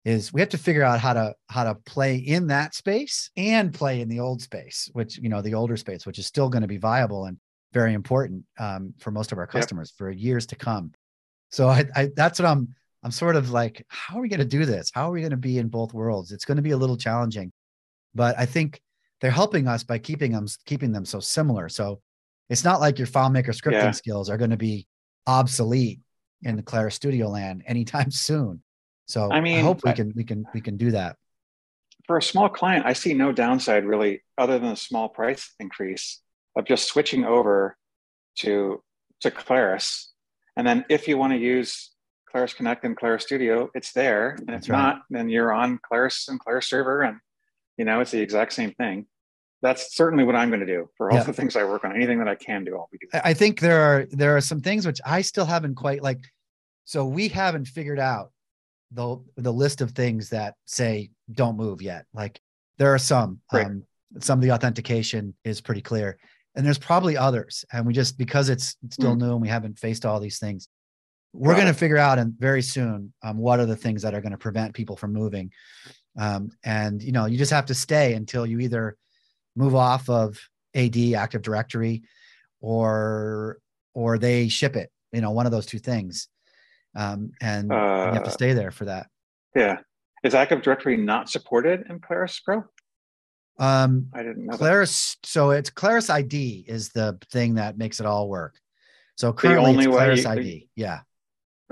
is 0.05 0.31
we 0.31 0.39
have 0.39 0.49
to 0.49 0.57
figure 0.57 0.83
out 0.83 0.99
how 0.99 1.13
to 1.13 1.33
how 1.49 1.63
to 1.63 1.75
play 1.75 2.15
in 2.15 2.47
that 2.47 2.75
space 2.75 3.31
and 3.35 3.73
play 3.73 4.01
in 4.01 4.07
the 4.07 4.19
old 4.19 4.41
space, 4.41 4.89
which 4.93 5.17
you 5.17 5.29
know 5.29 5.41
the 5.41 5.55
older 5.55 5.77
space, 5.77 6.05
which 6.05 6.19
is 6.19 6.27
still 6.27 6.49
going 6.49 6.61
to 6.61 6.67
be 6.67 6.77
viable 6.77 7.25
and 7.25 7.37
very 7.73 7.93
important 7.93 8.43
um, 8.57 8.93
for 8.99 9.11
most 9.11 9.31
of 9.31 9.37
our 9.37 9.47
customers 9.47 9.93
for 9.95 10.09
years 10.09 10.45
to 10.47 10.55
come. 10.55 10.91
So 11.49 11.67
I, 11.69 11.85
I 11.95 12.09
that's 12.15 12.39
what 12.39 12.47
I'm 12.47 12.75
I'm 13.03 13.11
sort 13.11 13.35
of 13.35 13.51
like, 13.51 13.85
how 13.87 14.17
are 14.17 14.21
we 14.21 14.29
going 14.29 14.39
to 14.39 14.45
do 14.45 14.65
this? 14.65 14.91
How 14.93 15.09
are 15.09 15.11
we 15.11 15.21
going 15.21 15.31
to 15.31 15.37
be 15.37 15.57
in 15.57 15.69
both 15.69 15.93
worlds? 15.93 16.31
It's 16.31 16.45
going 16.45 16.57
to 16.57 16.61
be 16.63 16.71
a 16.71 16.77
little 16.77 16.97
challenging, 16.97 17.51
but 18.13 18.37
I 18.37 18.45
think 18.45 18.81
they're 19.21 19.31
helping 19.31 19.67
us 19.67 19.83
by 19.83 19.97
keeping 19.97 20.31
them 20.31 20.47
keeping 20.65 20.91
them 20.91 21.05
so 21.05 21.19
similar. 21.19 21.69
So 21.69 22.01
it's 22.49 22.63
not 22.63 22.79
like 22.79 22.97
your 22.97 23.07
FileMaker 23.07 23.49
scripting 23.49 23.73
Yeah. 23.73 23.91
skills 23.91 24.29
are 24.29 24.37
going 24.37 24.49
to 24.51 24.57
be 24.57 24.87
obsolete 25.27 25.99
in 26.41 26.55
the 26.55 26.63
Claris 26.63 26.95
Studio 26.95 27.29
land 27.29 27.63
anytime 27.65 28.11
soon. 28.27 28.61
So 29.07 29.31
I 29.31 29.41
mean, 29.41 29.59
I 29.59 29.61
hope 29.61 29.83
we 29.83 29.93
can 29.93 30.13
we 30.15 30.23
can 30.23 30.45
we 30.53 30.61
can 30.61 30.77
do 30.77 30.91
that. 30.91 31.15
For 32.05 32.17
a 32.17 32.21
small 32.21 32.49
client, 32.49 32.85
I 32.85 32.93
see 32.93 33.13
no 33.13 33.31
downside 33.31 33.85
really, 33.85 34.23
other 34.37 34.57
than 34.57 34.71
a 34.71 34.75
small 34.75 35.09
price 35.09 35.53
increase 35.59 36.21
of 36.55 36.65
just 36.65 36.87
switching 36.87 37.23
over 37.23 37.77
to 38.39 38.81
to 39.21 39.31
Claris. 39.31 40.11
And 40.55 40.65
then 40.67 40.85
if 40.89 41.07
you 41.07 41.17
want 41.17 41.33
to 41.33 41.39
use 41.39 41.91
Claris 42.31 42.53
Connect 42.53 42.83
and 42.83 42.95
Claris 42.95 43.23
Studio, 43.23 43.69
it's 43.73 43.91
there. 43.93 44.37
And 44.47 44.51
if 44.51 44.69
right. 44.69 44.77
not, 44.77 45.01
then 45.09 45.29
you're 45.29 45.51
on 45.51 45.79
Claris 45.83 46.27
and 46.27 46.39
Claris 46.39 46.67
Server, 46.67 47.01
and 47.01 47.17
you 47.77 47.85
know 47.85 47.99
it's 48.01 48.11
the 48.11 48.21
exact 48.21 48.53
same 48.53 48.71
thing. 48.73 49.07
That's 49.61 49.95
certainly 49.95 50.23
what 50.23 50.35
I'm 50.35 50.49
going 50.49 50.61
to 50.61 50.65
do 50.65 50.89
for 50.95 51.11
all 51.11 51.17
Yeah. 51.17 51.23
the 51.23 51.33
things 51.33 51.55
I 51.55 51.65
work 51.65 51.83
on. 51.83 51.95
Anything 51.95 52.19
that 52.19 52.27
I 52.29 52.35
can 52.35 52.63
do, 52.63 52.77
I'll 52.77 52.87
be 52.91 52.97
doing. 52.97 53.21
I 53.23 53.33
think 53.33 53.59
there 53.59 53.81
are 53.81 54.05
there 54.11 54.37
are 54.37 54.41
some 54.41 54.61
things 54.61 54.85
which 54.85 55.01
I 55.05 55.21
still 55.21 55.45
haven't 55.45 55.75
quite 55.75 56.01
like. 56.01 56.19
So 56.85 57.05
we 57.05 57.27
haven't 57.27 57.65
figured 57.65 57.99
out 57.99 58.31
the 58.91 59.17
the 59.35 59.53
list 59.53 59.81
of 59.81 59.91
things 59.91 60.29
that 60.29 60.55
say 60.65 61.11
don't 61.31 61.57
move 61.57 61.81
yet. 61.81 62.05
Like 62.13 62.39
there 62.77 62.93
are 62.93 62.99
some. 62.99 63.41
Right. 63.51 63.65
Um, 63.65 63.83
some 64.19 64.39
of 64.39 64.43
the 64.43 64.51
authentication 64.51 65.35
is 65.43 65.61
pretty 65.61 65.81
clear, 65.81 66.17
and 66.55 66.65
there's 66.65 66.79
probably 66.79 67.15
others. 67.15 67.63
And 67.71 67.85
we 67.85 67.93
just 67.93 68.17
because 68.17 68.49
it's 68.49 68.75
still 68.89 69.15
new 69.15 69.33
and 69.33 69.41
we 69.41 69.49
haven't 69.49 69.77
faced 69.77 70.03
all 70.03 70.19
these 70.19 70.39
things, 70.39 70.67
we're 71.33 71.53
Got 71.53 71.61
going 71.61 71.73
to 71.73 71.79
figure 71.79 71.97
out 71.97 72.17
and 72.19 72.33
very 72.39 72.61
soon 72.61 73.13
um, 73.23 73.37
what 73.37 73.59
are 73.59 73.65
the 73.65 73.75
things 73.75 74.01
that 74.01 74.13
are 74.15 74.21
going 74.21 74.31
to 74.31 74.37
prevent 74.37 74.73
people 74.73 74.95
from 74.95 75.13
moving. 75.13 75.51
Um, 76.17 76.49
and 76.63 77.01
you 77.01 77.11
know 77.11 77.25
you 77.25 77.37
just 77.37 77.51
have 77.51 77.67
to 77.67 77.73
stay 77.75 78.13
until 78.13 78.45
you 78.45 78.59
either 78.59 78.97
move 79.55 79.75
off 79.75 80.09
of 80.09 80.37
AD 80.75 80.97
Active 81.15 81.41
Directory 81.41 82.01
or 82.61 83.59
or 83.93 84.17
they 84.17 84.47
ship 84.47 84.75
it 84.75 84.91
you 85.11 85.21
know 85.21 85.31
one 85.31 85.45
of 85.45 85.51
those 85.51 85.65
two 85.65 85.79
things 85.79 86.27
um 86.95 87.31
and 87.41 87.69
you 87.69 87.75
have 87.75 88.23
to 88.23 88.29
Uh, 88.29 88.33
stay 88.33 88.53
there 88.53 88.71
for 88.71 88.85
that 88.85 89.07
Yeah. 89.55 89.77
Is 90.23 90.35
Active 90.35 90.61
Directory 90.61 90.97
not 90.97 91.29
supported 91.29 91.85
in 91.89 91.99
Claris 91.99 92.39
Pro? 92.39 92.63
um 93.59 94.07
I 94.13 94.23
didn't 94.23 94.45
know. 94.45 94.51
that. 94.51 94.57
claris 94.57 95.17
so 95.23 95.51
it's 95.51 95.69
claris 95.69 96.09
id 96.09 96.65
is 96.67 96.89
the 96.89 97.17
thing 97.31 97.55
that 97.55 97.77
makes 97.77 97.99
it 97.99 98.05
all 98.05 98.29
work 98.29 98.55
so 99.15 99.31
currently 99.33 99.75
it's 99.75 99.87
claris 99.87 100.23
you- 100.23 100.29
id 100.29 100.69
yeah 100.75 100.99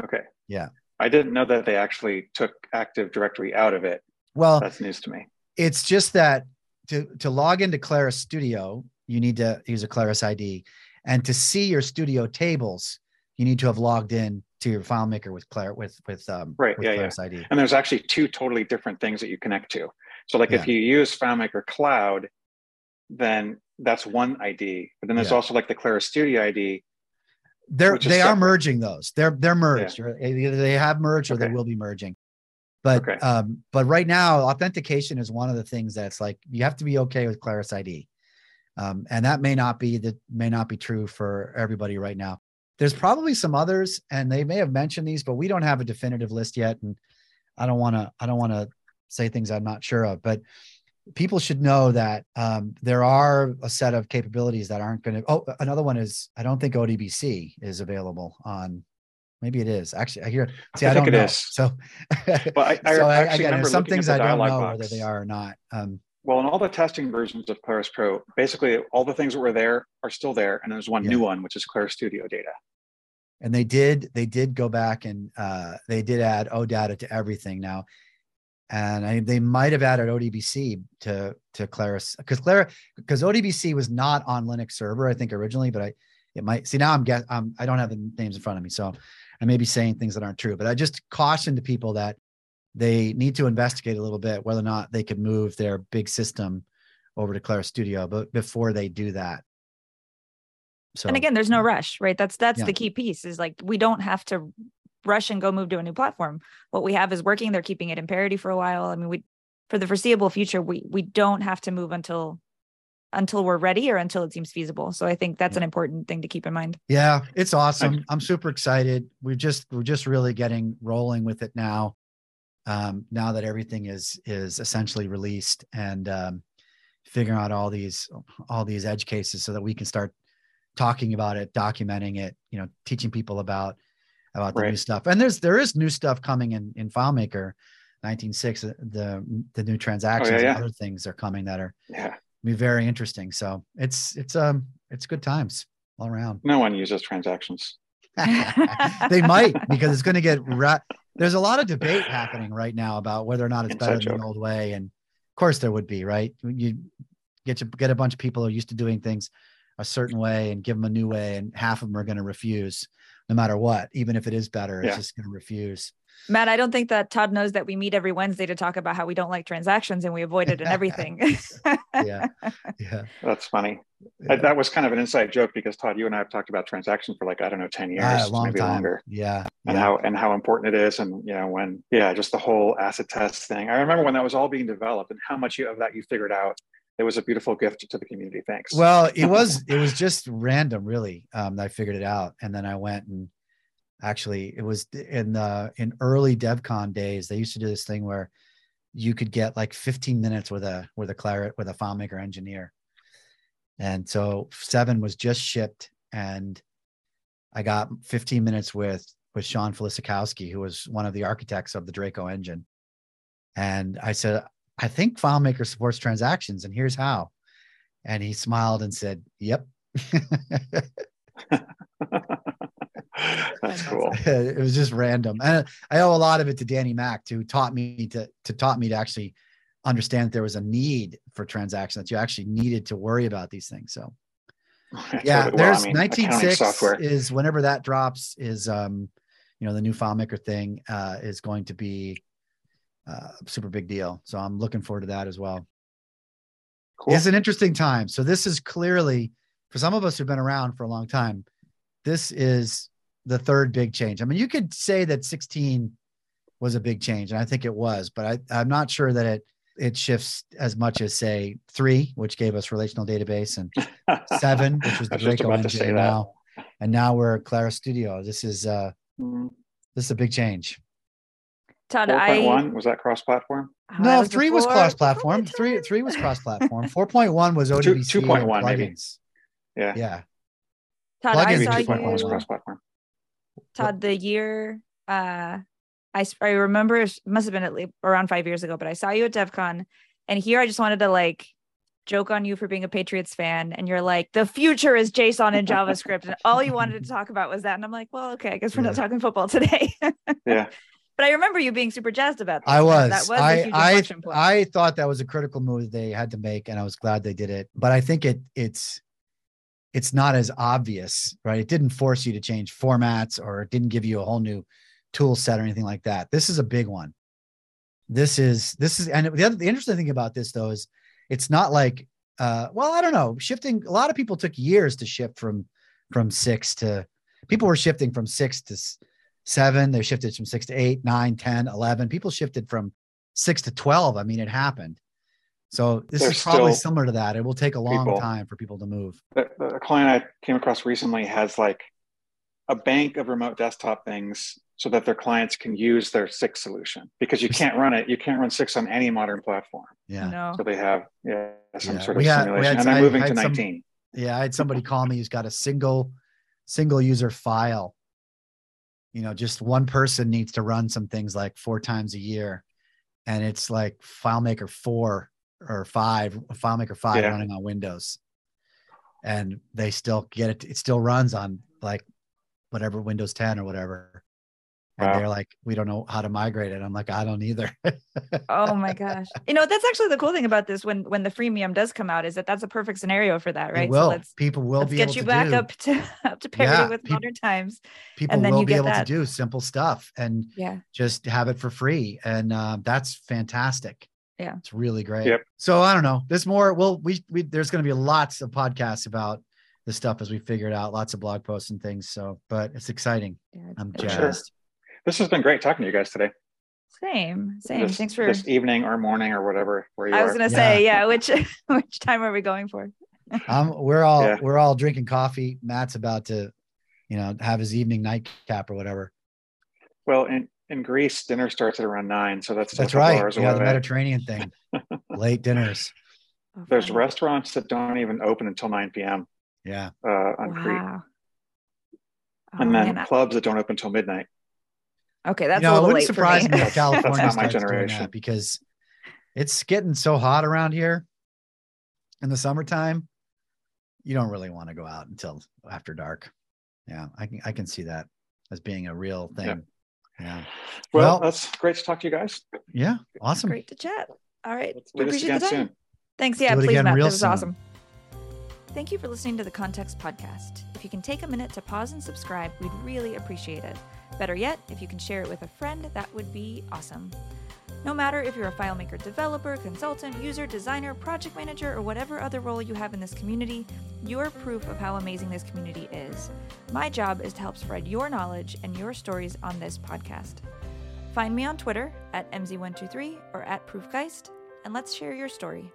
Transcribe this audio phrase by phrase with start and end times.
[0.03, 0.21] Okay.
[0.47, 0.69] Yeah.
[0.99, 4.01] I didn't know that they actually took Active Directory out of it.
[4.35, 5.27] well That's news to me.
[5.57, 6.45] it's just that
[6.89, 10.63] to to log into claris studio you need to use a claris id
[11.05, 12.99] and to see your studio tables
[13.37, 16.77] you need to have logged in to your FileMaker with Clar with with um Right,
[16.77, 16.97] with yeah, yeah.
[16.97, 19.89] claris id And there's actually two totally different things that you connect to.
[20.29, 22.27] So, like if you use FileMaker Cloud,
[23.09, 24.91] then that's one ID.
[24.99, 25.35] But then there's Yeah.
[25.35, 26.83] also like the Claris Studio ID.
[27.69, 29.11] They're they are merging those.
[29.15, 29.99] They're they're merged.
[29.99, 32.15] Or either they have merged or they will be merging.
[32.83, 33.17] But Okay.
[33.19, 36.85] um but right now authentication is one of the things that's like you have to
[36.85, 38.07] be okay with claris id
[38.77, 42.39] um and that may not be that may not be true for everybody right now.
[42.79, 45.85] There's probably some others and they may have mentioned these but we don't have a
[45.85, 46.95] definitive list yet and
[47.57, 48.69] i don't want to i don't want to
[49.09, 50.21] say things i'm not sure of.
[50.21, 50.41] But
[51.15, 55.23] people should know that um, there are a set of capabilities that aren't going to.
[55.31, 58.83] Oh, another one is I don't think ODBC is available on.
[59.41, 60.23] Maybe it is actually.
[60.25, 60.49] I hear.
[60.77, 61.23] See, I, I don't it know.
[61.25, 61.37] is.
[61.51, 61.71] So,
[62.55, 65.01] Well, I- I so actually again, remember some things I don't know dialog whether they
[65.01, 65.55] are or not.
[65.71, 69.39] Um, Well, in all the testing versions of Claris Pro, basically all the things that
[69.39, 70.59] were there are still there.
[70.63, 71.11] And there's one Yeah.
[71.11, 72.49] new one, which is Claris Studio data.
[73.39, 77.61] and they did they did go back and uh, they did add OData to everything
[77.61, 77.85] now,
[78.69, 83.89] and I, they might have added ODBC to to Claris because Clara because ODBC was
[83.89, 85.93] not on Linux server I think originally, but I
[86.35, 88.63] it might see now I'm guess um, I don't have the names in front of
[88.63, 88.93] me, so
[89.41, 92.17] I may be saying things that aren't true, but I just caution to people that
[92.75, 96.07] they need to investigate a little bit whether or not they could move their big
[96.09, 96.63] system
[97.15, 99.43] over to Claris Studio, but before they do that.
[100.95, 102.17] So, and again, there's no rush, right?
[102.17, 102.65] That's that's Yeah.
[102.65, 104.51] the key piece is like we don't have to
[105.07, 106.41] rush and go move to a new platform.
[106.71, 107.51] What we have is working.
[107.51, 108.85] They're keeping it in parity for a while.
[108.85, 109.23] I mean, we
[109.69, 112.39] for the foreseeable future, we we don't have to move until
[113.13, 114.91] until we're ready or until it seems feasible.
[114.91, 116.77] So I think that's an important thing to keep in mind.
[116.87, 118.03] Yeah, it's awesome.
[118.09, 119.09] I'm super excited.
[119.21, 121.95] We're just we're just really getting rolling with it now.
[122.65, 126.43] Um, now that everything is is essentially released and um,
[127.05, 128.09] figuring out all these
[128.49, 130.13] all these edge cases so that we can start
[130.75, 133.77] talking about it, documenting it, you know, teaching people about
[134.37, 135.07] about the new stuff.
[135.07, 137.53] And there's there is new stuff coming in in FileMaker
[138.05, 138.61] 19.6.
[138.91, 140.55] The the new transactions Oh, yeah.
[140.55, 142.15] and other things are coming that are Yeah.
[142.43, 143.31] be very interesting.
[143.31, 145.65] So it's it's um it's good times
[145.99, 146.41] all around.
[146.43, 147.77] No one uses transactions.
[149.09, 150.79] they might because it's going to get ra-
[151.15, 154.11] there's a lot of debate happening right now about whether or not it's better Inside
[154.11, 156.79] than the old way and of course there would be right you
[157.45, 159.29] get to get a bunch of people who are used to doing things
[159.77, 162.17] a certain way and give them a new way and half of them are going
[162.17, 162.87] to refuse
[163.29, 165.91] no matter what even if it is better it's just going to refuse
[166.29, 168.95] Matt, I don't think that Todd knows that we meet every Wednesday to talk about
[168.95, 171.19] how we don't like transactions and we avoid it and everything.
[172.03, 172.25] yeah
[172.79, 173.79] yeah That's funny.
[174.19, 174.27] yeah.
[174.29, 176.49] That- That was kind of an inside joke because Todd, you and I have talked
[176.49, 179.01] about transactions for like I don't know ten years, Ah, a long maybe time longer,
[179.07, 179.79] yeah and yeah.
[179.83, 183.07] how and how important it is, and you know when yeah, just the whole acid
[183.09, 183.69] test thing.
[183.69, 186.01] I remember when that was all being developed and how much you, of that you
[186.09, 186.57] figured out.
[186.99, 188.41] It was a beautiful gift to the community.
[188.45, 188.73] Thanks.
[188.73, 191.25] Well, it was it was just random, really.
[191.33, 193.29] Um, that I figured it out, and then I went and
[194.01, 197.27] actually it was in the in early DevCon days.
[197.27, 198.29] They used to do this thing where
[198.93, 202.73] you could get like 15 minutes with a with a claret with a FileMaker engineer,
[203.79, 206.59] and so seven was just shipped, and
[207.53, 211.85] I got 15 minutes with with Sean Felicikowski, who was one of the architects of
[211.85, 212.65] the Draco engine,
[213.55, 214.43] and I said,
[214.77, 217.31] I think FileMaker supports transactions, and here's how.
[218.05, 219.67] And he smiled and said, Yep.
[223.61, 224.11] That's cool.
[224.25, 225.39] it was just random.
[225.43, 228.53] And I owe a lot of it to Danny Mack, who taught me to, to
[228.53, 229.33] taught me to actually
[229.83, 233.49] understand that there was a need for transactions, that you actually needed to worry about
[233.49, 233.93] these things.
[233.93, 234.13] So
[235.23, 239.09] yeah, Well, I there's mean, 19.6 is whenever that drops is um,
[239.59, 242.23] you know, the new FileMaker thing uh is going to be
[243.07, 244.21] uh, super big deal.
[244.25, 245.67] So I'm looking forward to that as well.
[246.99, 247.13] Cool.
[247.13, 248.07] It's an interesting time.
[248.07, 249.31] So this is clearly
[249.69, 251.45] for some of us who've been around for a long time,
[252.05, 252.89] this is
[253.25, 254.21] the third big change.
[254.21, 255.91] I mean, you could say that 16
[256.59, 259.25] was a big change, and I think it was, but I, I'm not sure that
[259.25, 259.43] it
[259.77, 263.71] it shifts as much as say three, which gave us relational database, and
[264.39, 266.01] seven, which was the I was just Draco engine, say and that.
[266.01, 266.31] now
[266.79, 268.23] and now we're at Claris Studio.
[268.23, 269.49] This is uh Mm,
[269.95, 270.79] this is a big change.
[271.89, 273.69] Todd, I 4.1 was that cross-platform?
[273.91, 275.45] Oh, that No, three was cross-platform.
[275.45, 276.89] Three three was cross-platform.
[276.89, 278.95] Four point one was Two- ODBC 2.1 and maybe.
[279.75, 279.93] Yeah.
[279.95, 280.21] Yeah,
[281.23, 282.27] Todd, Plugins I Maybe saw 2.1 was you.
[282.27, 282.81] cross-platform.
[283.75, 285.59] Todd, the year uh
[286.13, 288.87] I s- I remember it must have been at least around five years ago, but
[288.87, 289.85] I saw you at DevCon,
[290.27, 291.45] and here I just wanted to like
[292.07, 295.53] joke on you for being a Patriots fan, and you're like, the future is JSON
[295.53, 298.31] and JavaScript, and all you wanted to talk about was that, and I'm like, well,
[298.31, 299.93] okay, I guess we're not talking football today.
[300.45, 300.67] Yeah.
[301.17, 302.71] But I remember you being super jazzed about that.
[302.71, 303.09] I was.
[303.09, 304.03] That was I I.
[304.31, 307.23] I thought that was a critical move they had to make, and I was glad
[307.23, 307.69] they did it.
[307.75, 309.01] But I think it it's
[309.93, 311.59] it's not as obvious, right?
[311.59, 314.63] It didn't force you to change formats, or it didn't give you a whole new
[315.11, 316.29] tool set or anything like that.
[316.29, 317.15] This is a big one.
[318.09, 320.87] This is this is, and the other the interesting thing about this though is
[321.29, 322.07] it's not like
[322.39, 325.65] uh well i don't know shifting a lot of people took years to shift from
[326.13, 327.05] from six to
[327.47, 328.97] people were shifting from six to s-
[329.47, 332.91] seven they shifted from six to eight nine ten eleven people shifted from
[333.33, 334.99] six to 12 i mean it happened
[335.69, 338.19] so this There's is probably still similar to that it will take a long people-
[338.19, 341.81] time for people to move the, the client I came across recently has like
[342.69, 347.09] a bank of remote desktop things so that their clients can use their six solution
[347.19, 348.07] because you can't run it.
[348.09, 349.85] You can't run six on any modern platform.
[350.09, 350.53] yeah no.
[350.57, 352.01] So they have yeah some Yeah.
[352.01, 353.83] sort We of had- we simulation, had- and they're I moving had to some- 19.
[354.13, 356.11] yeah i had somebody call me who's got a single
[356.65, 357.95] single user file
[359.17, 362.63] you know just one person needs to run some things like four times a year
[363.25, 365.31] and it's like filemaker 4
[365.67, 367.29] or 5 filemaker 5 Yeah.
[367.31, 368.19] running on windows
[369.23, 372.03] and they still get it it still runs on like
[372.69, 374.23] whatever Windows 10 or whatever.
[374.99, 375.19] And Wow.
[375.19, 376.81] they're like, we don't know how to migrate it.
[376.81, 377.71] I'm like, I don't either.
[378.49, 379.27] Oh my gosh.
[379.47, 382.09] You know, that's actually the cool thing about this when when the freemium does come
[382.09, 383.89] out is that that's a perfect scenario for that, It right?
[383.89, 384.03] will.
[384.03, 386.39] So let's people will let's be get able you to back do, up to up
[386.41, 387.81] to parity Yeah, with modern times.
[388.15, 389.05] people will be able that.
[389.05, 390.77] to do simple stuff and Yeah.
[390.93, 392.19] just have it for free.
[392.23, 394.07] And uh, that's fantastic.
[394.39, 394.55] Yeah.
[394.57, 395.27] It's really great.
[395.27, 395.43] Yep.
[395.57, 396.21] So I don't know.
[396.27, 396.73] There's more.
[396.73, 399.43] Well, we, we there's going to be lots of podcasts about
[399.85, 402.09] the stuff as we figure it out, lots of blog posts and things.
[402.09, 403.37] So, but it's exciting.
[403.53, 404.45] yeah I'm jazzed.
[404.47, 404.53] sure.
[405.07, 406.31] This has been great talking to you guys today.
[407.01, 407.59] Same.
[407.61, 407.87] Same.
[407.87, 410.83] This, Thanks for this evening or morning or whatever where you I was gonna say,
[410.83, 411.31] yeah, which
[411.67, 412.91] which time are we going for?
[413.47, 414.37] Um, we're all Yeah.
[414.41, 415.59] we're all drinking coffee.
[415.63, 416.51] Matt's about to,
[417.07, 419.11] you know, have his evening nightcap or whatever.
[420.05, 423.21] Well, in, in Greece, dinner starts at around nine, so that's That's a couple right.
[423.21, 423.59] hours Yeah, the.
[423.61, 424.51] Mediterranean thing.
[425.09, 425.93] Late dinners.
[426.57, 426.95] Oh, There's fun.
[426.97, 429.27] restaurants that don't even open until 9 p.m.
[429.65, 429.89] Yeah.
[430.05, 430.81] Uh, on Crete,
[432.53, 434.27] Oh, and then man, I- clubs that don't open until midnight.
[435.27, 436.63] Okay, that's you a know, it wouldn't late surprise for me me.
[436.63, 437.99] if California That's not my starts doing generation.
[438.01, 438.59] that because
[439.35, 441.05] it's getting so hot around here
[442.21, 443.07] in the summertime.
[444.03, 446.31] You don't really want to go out until after dark.
[446.87, 448.07] Yeah, I can I can see that
[448.51, 449.45] as being a real thing.
[449.47, 449.55] Yeah.
[450.19, 450.43] Yeah.
[450.93, 452.41] Well, Well- that's great to talk to you guys.
[452.73, 452.97] Yeah.
[453.21, 453.49] Awesome.
[453.49, 454.09] Great to chat.
[454.45, 454.73] All right.
[454.73, 455.67] Let's we appreciate again the time.
[455.67, 455.69] soon.
[456.17, 456.39] Thanks.
[456.41, 456.93] Yeah, please, again Matt.
[456.93, 457.29] That real was soon.
[457.29, 457.55] awesome.
[458.69, 460.63] Thank you for listening to the Context Podcast.
[460.75, 463.75] If you can take a minute to pause and subscribe, we'd really appreciate it.
[464.17, 467.11] Better yet, if you can share it with a friend, that would be awesome.
[467.85, 472.39] No matter if you're a FileMaker developer, consultant, user, designer, project manager, or whatever other
[472.39, 473.65] role you have in this community,
[474.03, 476.29] you're proof of how amazing this community is.
[476.73, 480.35] My job is to help spread your knowledge and your stories on this podcast.
[481.13, 484.31] Find me on Twitter at MZ123 or at Proofgeist,
[484.65, 485.71] and let's share your story.